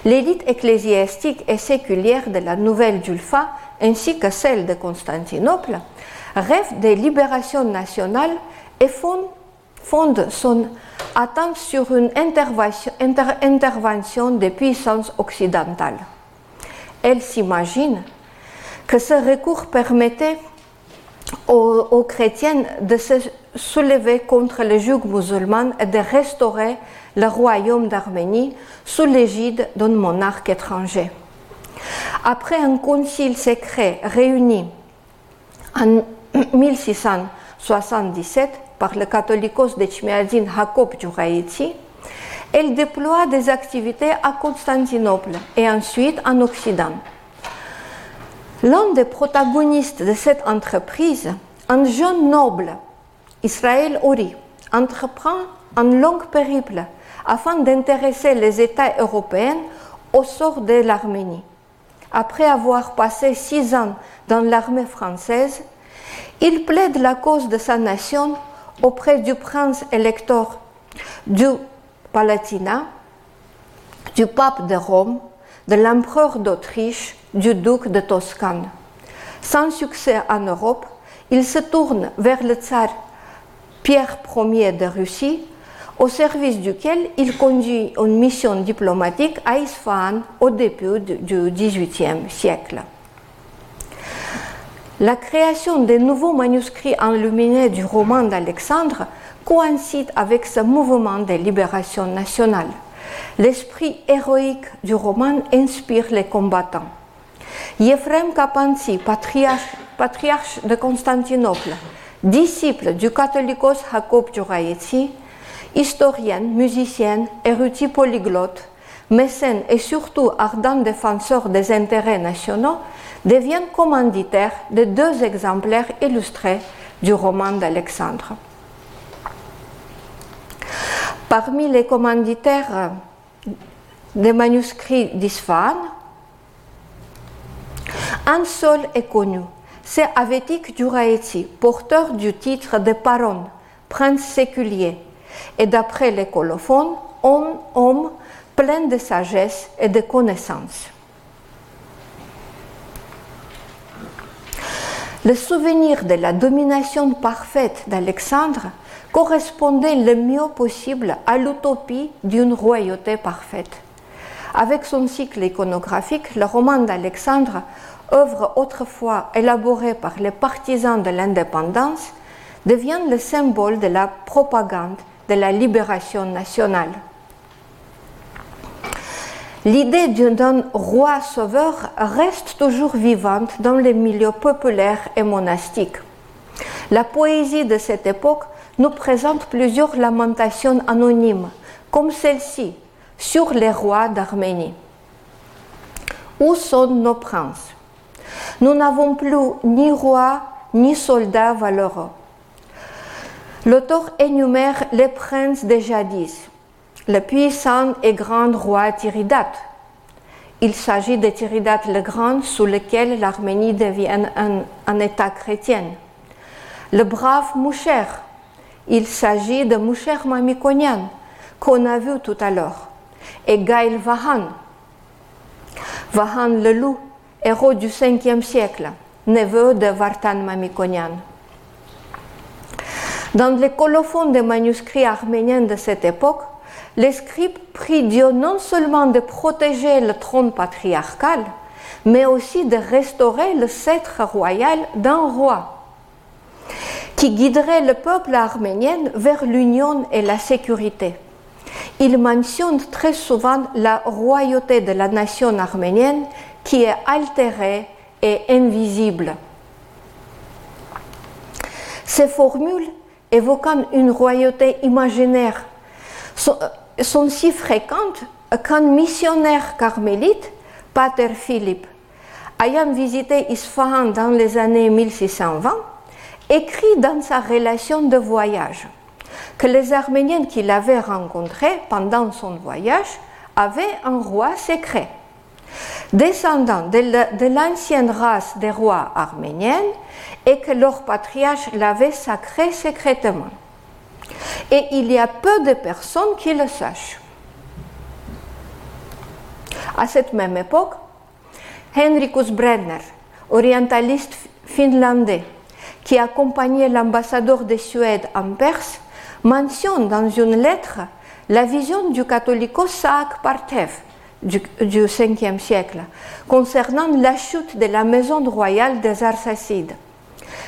L'élite 0.06 0.44
ecclésiastique 0.48 1.44
et 1.48 1.60
séculière 1.60 2.32
de 2.32 2.40
la 2.40 2.56
nouvelle 2.56 3.06
Julfa, 3.06 3.50
ainsi 3.80 4.18
que 4.18 4.32
celle 4.32 4.66
de 4.66 4.74
Constantinople, 4.74 5.80
rêve 6.36 6.80
de 6.82 6.90
libération 6.90 7.64
nationale 7.64 8.32
et 8.80 8.88
fonde, 8.88 10.28
son 10.30 10.68
attente 11.16 11.58
sur 11.58 11.96
une 11.96 12.12
intervention, 12.16 14.32
des 14.32 14.50
puissances 14.50 15.14
occidentales. 15.18 16.00
Elle 17.04 17.22
s'imagine 17.22 18.02
que 18.88 18.98
ce 19.00 19.14
recours 19.14 19.68
permettait 19.68 20.38
aux, 21.48 22.06
chrétiens 22.08 22.64
de 22.82 22.98
se 22.98 23.14
soulever 23.56 24.20
contre 24.20 24.64
le 24.64 24.78
joug 24.80 25.02
musulman 25.06 25.72
et 25.80 25.86
de 25.86 26.00
restaurer 26.00 26.78
le 27.16 27.28
royaume 27.28 27.88
d'Arménie 27.88 28.56
sous 28.84 29.06
l'égide 29.06 29.70
d'un 29.76 29.90
monarque 29.90 30.50
étranger. 30.50 31.12
Après 32.24 32.58
un 32.58 32.78
concile 32.78 33.38
secret 33.38 34.00
réuni 34.04 34.66
en 35.76 36.02
1677 36.54 38.50
par 38.80 38.96
le 38.96 39.06
catholicos 39.06 39.78
de 39.78 39.86
Chmiadzin 39.86 40.46
Jacob 40.56 40.94
Djouraïti, 41.00 41.74
elle 42.54 42.76
déploie 42.76 43.28
des 43.28 43.50
activités 43.50 44.12
à 44.12 44.34
Constantinople 44.40 45.32
et 45.58 45.70
ensuite 45.70 46.22
en 46.26 46.42
Occident. 46.42 46.94
L'un 48.64 48.94
des 48.94 49.06
protagonistes 49.06 50.02
de 50.02 50.14
cette 50.14 50.48
entreprise, 50.48 51.34
un 51.68 51.84
jeune 51.84 52.30
noble, 52.30 52.78
Israël 53.44 54.00
Ori, 54.04 54.36
entreprend 54.72 55.36
un 55.76 55.84
long 55.84 56.20
périple 56.32 56.84
afin 57.26 57.60
d'intéresser 57.60 58.34
les 58.36 58.62
États 58.62 58.94
européens 59.00 59.58
au 60.14 60.24
sort 60.24 60.62
de 60.62 60.74
l'Arménie. 60.82 61.44
Après 62.12 62.46
avoir 62.46 62.96
passé 62.96 63.34
six 63.34 63.76
ans 63.76 63.96
dans 64.28 64.42
l'armée 64.42 64.86
française, 64.86 65.62
il 66.40 66.66
plaide 66.66 66.98
la 66.98 67.16
cause 67.16 67.50
de 67.50 67.58
sa 67.58 67.78
nation 67.78 68.36
auprès 68.82 69.20
du 69.20 69.36
prince 69.36 69.86
électeur 69.92 70.60
du 71.28 71.48
Palatinat, 72.12 72.86
du 74.16 74.28
pape 74.28 74.68
de 74.68 74.76
Rome, 74.76 75.20
de 75.68 75.76
l'empereur 75.76 76.40
d'Autriche, 76.40 77.16
du 77.34 77.56
duc 77.56 77.88
de 77.88 78.00
Toscane. 78.00 78.70
Sans 79.42 79.72
succès 79.72 80.22
en 80.30 80.40
Europe, 80.40 80.86
il 81.32 81.44
se 81.44 81.60
tourne 81.60 82.12
vers 82.18 82.44
le 82.44 82.56
tsar 82.56 82.90
Pierre 83.84 84.18
Ier 84.36 84.72
de 84.72 84.86
Russie, 84.86 85.42
au 86.00 86.08
service 86.08 86.60
duquel 86.60 87.10
il 87.18 87.38
conduit 87.38 87.94
une 87.98 88.18
mission 88.20 88.62
diplomatique 88.62 89.40
à 89.46 89.58
Isfahan 89.60 90.22
au 90.40 90.50
début 90.50 91.00
du 91.00 91.52
XVIIIe 91.52 92.30
siècle. 92.30 92.82
La 95.02 95.18
création 95.18 95.84
des 95.84 96.00
nouveaux 96.00 96.32
manuscrits 96.32 96.96
enluminés 97.02 97.68
du 97.68 97.84
roman 97.84 98.24
d'Alexandre 98.24 99.08
coïncide 99.44 100.10
avec 100.16 100.46
ce 100.46 100.62
mouvement 100.62 101.20
de 101.20 101.34
libération 101.34 102.06
nationale. 102.06 102.70
L'esprit 103.38 103.98
héroïque 104.08 104.68
du 104.86 104.96
roman 104.96 105.44
inspire 105.54 106.06
les 106.12 106.24
combattants. 106.24 106.86
Yefrem 107.78 108.34
Kapansi, 108.34 108.98
patriarche, 108.98 110.64
de 110.64 110.76
Constantinople, 110.76 111.72
disciple 112.24 112.94
du 112.94 113.12
catholicos 113.12 113.84
Jacob 113.92 114.30
Djouraïti, 114.34 115.12
historienne, 115.76 116.54
musicienne, 116.54 117.28
érudit 117.44 117.90
polyglotte, 117.90 118.70
mécène 119.10 119.64
et 119.70 119.78
surtout 119.78 120.32
ardent 120.38 120.84
défenseur 120.84 121.50
des 121.50 121.72
intérêts 121.72 122.20
nationaux, 122.20 122.78
devient 123.24 123.62
commanditaire 123.74 124.52
de 124.72 124.84
deux 124.84 125.24
exemplaires 125.24 125.92
illustrés 126.02 126.60
du 127.02 127.14
roman 127.14 127.54
d'Alexandre. 127.54 128.36
Parmi 131.30 131.68
les 131.68 131.86
commanditaires 131.86 132.92
des 134.16 134.34
manuscrits 134.34 135.10
d'Isfahan, 135.16 135.76
un 138.28 138.46
seul 138.46 138.80
est 138.94 139.10
connu, 139.10 139.42
c'est 139.84 140.08
Avetik 140.16 140.76
Duraeti, 140.76 141.44
porteur 141.44 142.14
du 142.14 142.34
titre 142.34 142.80
de 142.80 142.94
Paron, 142.94 143.46
prince 143.90 144.22
séculier, 144.22 144.98
et 145.58 145.68
d'après 145.68 146.12
les 146.12 146.28
colophones, 146.28 146.96
homme, 147.22 147.58
homme 147.76 148.12
plein 148.56 148.88
de 148.88 148.98
sagesse 148.98 149.70
et 149.80 149.90
de 149.90 150.02
connaissances. 150.02 150.90
Le 155.26 155.34
souvenir 155.34 156.06
de 156.06 156.14
la 156.14 156.34
domination 156.34 157.12
parfaite 157.14 157.84
d'Alexandre 157.88 158.68
correspondait 159.12 159.96
le 159.96 160.16
mieux 160.16 160.48
possible 160.56 161.18
à 161.26 161.38
l'utopie 161.38 162.12
d'une 162.24 162.54
royauté 162.54 163.18
parfaite. 163.18 163.82
Avec 164.54 164.86
son 164.86 165.08
cycle 165.08 165.44
iconographique, 165.44 166.36
le 166.36 166.46
roman 166.46 166.80
d'Alexandre, 166.80 167.64
œuvre 168.14 168.54
autrefois 168.56 169.32
élaborée 169.34 169.96
par 169.96 170.14
les 170.20 170.32
partisans 170.32 171.02
de 171.02 171.10
l'indépendance, 171.10 172.14
deviennent 172.66 173.10
le 173.10 173.18
symbole 173.18 173.80
de 173.80 173.88
la 173.88 174.08
propagande 174.08 174.98
de 175.28 175.34
la 175.34 175.52
libération 175.52 176.26
nationale. 176.26 176.92
L'idée 179.66 180.10
d'un 180.10 180.64
roi 180.74 181.22
sauveur 181.22 181.90
reste 181.98 182.56
toujours 182.60 182.96
vivante 182.96 183.60
dans 183.62 183.74
les 183.74 183.96
milieux 183.96 184.32
populaires 184.32 185.10
et 185.16 185.24
monastiques. 185.24 185.98
La 186.92 187.04
poésie 187.04 187.66
de 187.66 187.80
cette 187.80 188.06
époque 188.06 188.44
nous 188.78 188.92
présente 188.92 189.48
plusieurs 189.48 189.96
lamentations 189.96 190.82
anonymes, 190.86 191.50
comme 191.90 192.12
celle-ci, 192.12 192.76
sur 193.18 193.56
les 193.56 193.72
rois 193.72 194.08
d'Arménie. 194.08 194.76
Où 196.40 196.54
sont 196.54 196.86
nos 196.86 197.16
princes? 197.16 197.74
Nous 198.62 198.76
n'avons 198.76 199.16
plus 199.16 199.36
ni 199.64 199.92
roi 199.92 200.44
ni 200.76 200.96
soldats 200.96 201.54
valeureux. 201.54 202.10
L'auteur 203.66 204.12
énumère 204.20 204.84
les 204.92 205.08
princes 205.08 205.66
de 205.66 205.80
jadis, 205.80 206.50
le 207.08 207.20
puissant 207.20 207.94
et 208.02 208.14
grand 208.14 208.52
roi 208.52 208.92
Tiridate. 208.92 209.58
Il 210.62 210.74
s'agit 210.74 211.18
de 211.18 211.30
Tiridate 211.30 211.86
le 211.86 212.02
Grand 212.02 212.42
sous 212.42 212.66
lequel 212.66 213.20
l'Arménie 213.20 213.74
devient 213.74 214.26
un, 214.88 215.00
État 215.00 215.30
chrétien. 215.30 215.84
Le 216.92 217.04
brave 217.04 217.52
Moucher, 217.56 218.06
il 218.88 219.06
s'agit 219.06 219.66
de 219.66 219.76
Moucher 219.76 220.18
Mamikonian, 220.26 221.10
qu'on 221.60 221.86
a 221.86 222.00
vu 222.00 222.20
tout 222.24 222.38
à 222.40 222.50
l'heure, 222.50 222.88
et 223.46 223.60
Gail 223.60 223.98
Vahan. 223.98 224.48
Vahan 226.14 226.48
le 226.48 226.74
loup, 226.74 226.98
héros 227.44 227.74
du 227.74 227.90
5e 227.90 228.42
siècle, 228.42 228.90
neveu 229.28 229.76
de 229.76 229.88
Vartan 229.88 230.36
Mamikonian. 230.36 231.12
Dans 233.36 233.60
les 233.60 233.72
colophons 233.72 234.32
des 234.32 234.42
manuscrits 234.42 235.06
arméniens 235.06 235.62
de 235.62 235.76
cette 235.76 236.06
époque, 236.06 236.42
les 236.98 237.12
scribes 237.12 237.58
prient 237.74 238.04
Dieu 238.04 238.32
non 238.32 238.60
seulement 238.60 239.08
de 239.08 239.20
protéger 239.20 240.00
le 240.00 240.14
trône 240.14 240.52
patriarcal, 240.52 241.40
mais 242.06 242.26
aussi 242.26 242.66
de 242.66 242.78
restaurer 242.78 243.54
le 243.56 243.68
sceptre 243.68 244.24
royal 244.24 244.80
d'un 244.96 245.30
roi 245.30 245.72
qui 247.16 247.32
guiderait 247.32 247.82
le 247.82 247.94
peuple 247.94 248.36
arménien 248.36 248.98
vers 249.14 249.46
l'union 249.46 250.06
et 250.12 250.22
la 250.22 250.38
sécurité. 250.38 251.16
Il 252.00 252.18
mentionne 252.18 252.80
très 252.92 253.14
souvent 253.14 253.64
la 253.74 254.02
royauté 254.06 254.82
de 254.82 254.92
la 254.92 255.08
nation 255.08 255.58
arménienne 255.58 256.26
qui 256.64 256.84
est 256.84 256.96
altérée 257.06 257.88
et 258.22 258.42
invisible. 258.50 259.36
Ces 262.06 262.28
formules 262.28 262.88
évoquant 263.32 263.86
une 263.94 264.12
royauté 264.12 264.78
imaginaire 264.84 265.66
sont 267.02 267.30
si 267.30 267.52
fréquentes 267.52 268.24
qu'un 268.64 268.82
missionnaire 268.82 269.78
carmélite, 269.78 270.52
Pater 270.94 271.34
Philippe, 271.34 271.88
ayant 272.64 272.94
visité 272.94 273.52
Isfahan 273.52 274.06
dans 274.06 274.30
les 274.30 274.58
années 274.58 274.90
1620, 274.90 275.76
écrit 276.50 276.98
dans 276.98 277.22
sa 277.22 277.40
relation 277.40 278.04
de 278.04 278.18
voyage 278.18 278.88
que 279.58 279.68
les 279.68 279.94
Arméniens 279.94 280.46
qu'il 280.46 280.70
avait 280.72 281.00
rencontrés 281.00 281.82
pendant 281.90 282.32
son 282.32 282.56
voyage 282.56 283.20
avaient 283.56 283.84
un 284.04 284.20
roi 284.20 284.56
secret. 284.56 285.10
Descendant 286.14 286.88
de 286.88 287.54
l'ancienne 287.54 288.12
race 288.12 288.58
des 288.58 288.72
rois 288.72 289.12
arméniens 289.16 289.82
et 290.46 290.60
que 290.60 290.72
leur 290.72 291.04
patriarche 291.04 291.70
l'avait 291.74 292.12
sacré 292.12 292.72
secrètement. 292.72 293.48
Et 294.72 294.86
il 294.92 295.12
y 295.12 295.18
a 295.18 295.28
peu 295.28 295.64
de 295.66 295.74
personnes 295.74 296.36
qui 296.38 296.54
le 296.54 296.68
sachent. 296.68 297.20
À 299.98 300.08
cette 300.08 300.34
même 300.34 300.58
époque, 300.58 300.94
Henrikus 301.96 302.52
Brenner, 302.52 303.00
orientaliste 303.50 304.36
finlandais, 304.66 305.44
qui 306.04 306.18
accompagnait 306.18 306.90
l'ambassadeur 306.90 307.64
de 307.64 307.78
Suède 307.78 308.28
en 308.36 308.52
Perse, 308.54 309.00
mentionne 309.44 310.08
dans 310.10 310.30
une 310.30 310.56
lettre 310.56 311.02
la 311.50 311.64
vision 311.64 312.10
du 312.10 312.26
catholico 312.26 312.88
Saak 312.88 313.42
Partev 313.42 313.90
du, 314.42 314.62
du 314.82 315.06
5e 315.06 315.60
siècle 315.60 316.00
concernant 316.48 317.08
la 317.16 317.36
chute 317.36 317.78
de 317.78 317.86
la 317.86 318.04
maison 318.04 318.44
royale 318.44 319.02
des 319.02 319.24
Arsacides. 319.24 319.94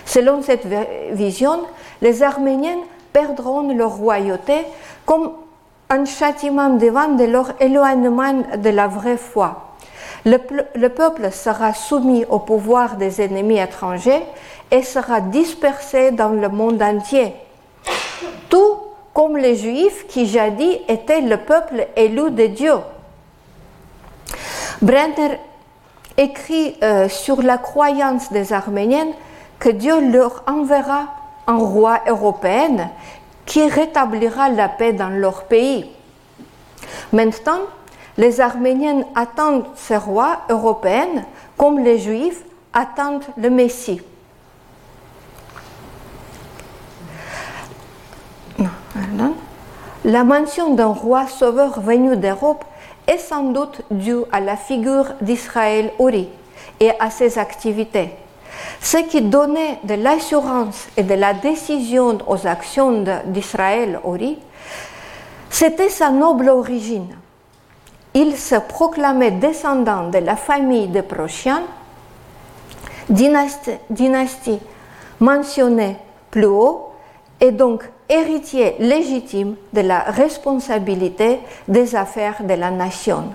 Selon 0.06 0.42
cette 0.42 0.68
vision, 1.12 1.64
les 2.02 2.24
Arméniens 2.24 2.80
perdront 3.14 3.74
leur 3.74 3.96
royauté 3.96 4.66
comme 5.06 5.32
un 5.90 6.06
châtiment 6.06 6.70
devant 6.70 7.10
de 7.10 7.24
leur 7.24 7.54
éloignement 7.62 8.44
de 8.58 8.70
la 8.70 8.88
vraie 8.88 9.18
foi. 9.18 9.76
Le, 10.26 10.38
le, 10.76 10.90
peuple 10.90 11.32
sera 11.32 11.74
soumis 11.74 12.26
au 12.30 12.40
pouvoir 12.40 12.98
des 12.98 13.22
ennemis 13.22 13.60
étrangers 13.60 14.24
et 14.72 14.82
sera 14.84 15.22
dispersé 15.22 16.12
dans 16.12 16.30
le 16.30 16.50
monde 16.50 16.82
entier. 16.82 17.34
Tout 18.50 18.78
comme 19.14 19.38
les 19.38 19.56
Juifs 19.56 20.06
qui 20.08 20.28
jadis 20.28 20.78
étaient 20.88 21.22
le 21.22 21.38
peuple 21.38 21.88
élu 21.96 22.32
de 22.32 22.48
Dieu. 22.48 22.76
Brenner 24.82 25.40
écrit 26.18 26.76
euh, 26.84 27.08
sur 27.10 27.42
la 27.42 27.58
croyance 27.58 28.32
des 28.32 28.54
Arméniens 28.54 29.08
que 29.60 29.70
Dieu 29.70 30.12
leur 30.12 30.44
enverra 30.48 31.06
un 31.48 31.58
roi 31.58 32.02
européen 32.08 32.90
qui 33.46 33.68
rétablira 33.68 34.50
la 34.50 34.68
paix 34.68 34.94
dans 34.94 35.10
leur 35.10 35.46
pays. 35.46 35.90
Maintenant, 37.14 37.62
les 38.18 38.42
Arméniens 38.42 39.04
attendent 39.16 39.66
ce 39.76 39.94
roi 39.94 40.42
européen 40.50 41.08
comme 41.58 41.80
les 41.80 42.00
Juifs 42.00 42.44
attendent 42.74 43.24
le 43.38 43.50
Messie. 43.50 44.02
La 50.04 50.24
mention 50.24 50.74
d'un 50.74 50.88
roi 50.88 51.28
sauveur 51.28 51.80
venu 51.82 52.18
d'Europe 52.18 52.64
est 53.08 53.18
sans 53.18 53.44
doute 53.44 53.82
due 53.92 54.24
à 54.32 54.40
la 54.40 54.56
figure 54.56 55.14
d'Israël 55.22 55.92
Uri 56.00 56.30
et 56.80 56.92
à 57.00 57.10
ses 57.10 57.38
activités. 57.38 58.12
Ce 58.82 58.98
qui 58.98 59.22
donnait 59.22 59.80
de 59.84 59.96
l'assurance 59.96 60.88
et 60.96 61.04
de 61.04 61.14
la 61.14 61.34
décision 61.34 62.20
aux 62.28 62.48
actions 62.48 63.04
d'Israël 63.26 64.00
Uri, 64.06 64.40
c'était 65.50 65.90
sa 65.90 66.10
noble 66.10 66.50
origine. 66.50 67.16
Il 68.14 68.38
se 68.38 68.56
proclamait 68.56 69.32
descendant 69.32 70.10
de 70.10 70.20
la 70.20 70.36
famille 70.36 70.88
de 70.88 71.02
Prochian, 71.02 71.62
dynastie, 73.10 73.72
dynastie 73.90 74.60
mentionnée 75.20 75.98
plus 76.32 76.46
haut, 76.46 76.92
et 77.40 77.52
donc 77.52 77.84
héritier 78.10 78.76
légitime 78.80 79.56
de 79.74 79.82
la 79.82 80.00
responsabilité 80.00 81.40
des 81.68 81.96
affaires 81.96 82.44
de 82.44 82.54
la 82.54 82.72
nation. 82.72 83.26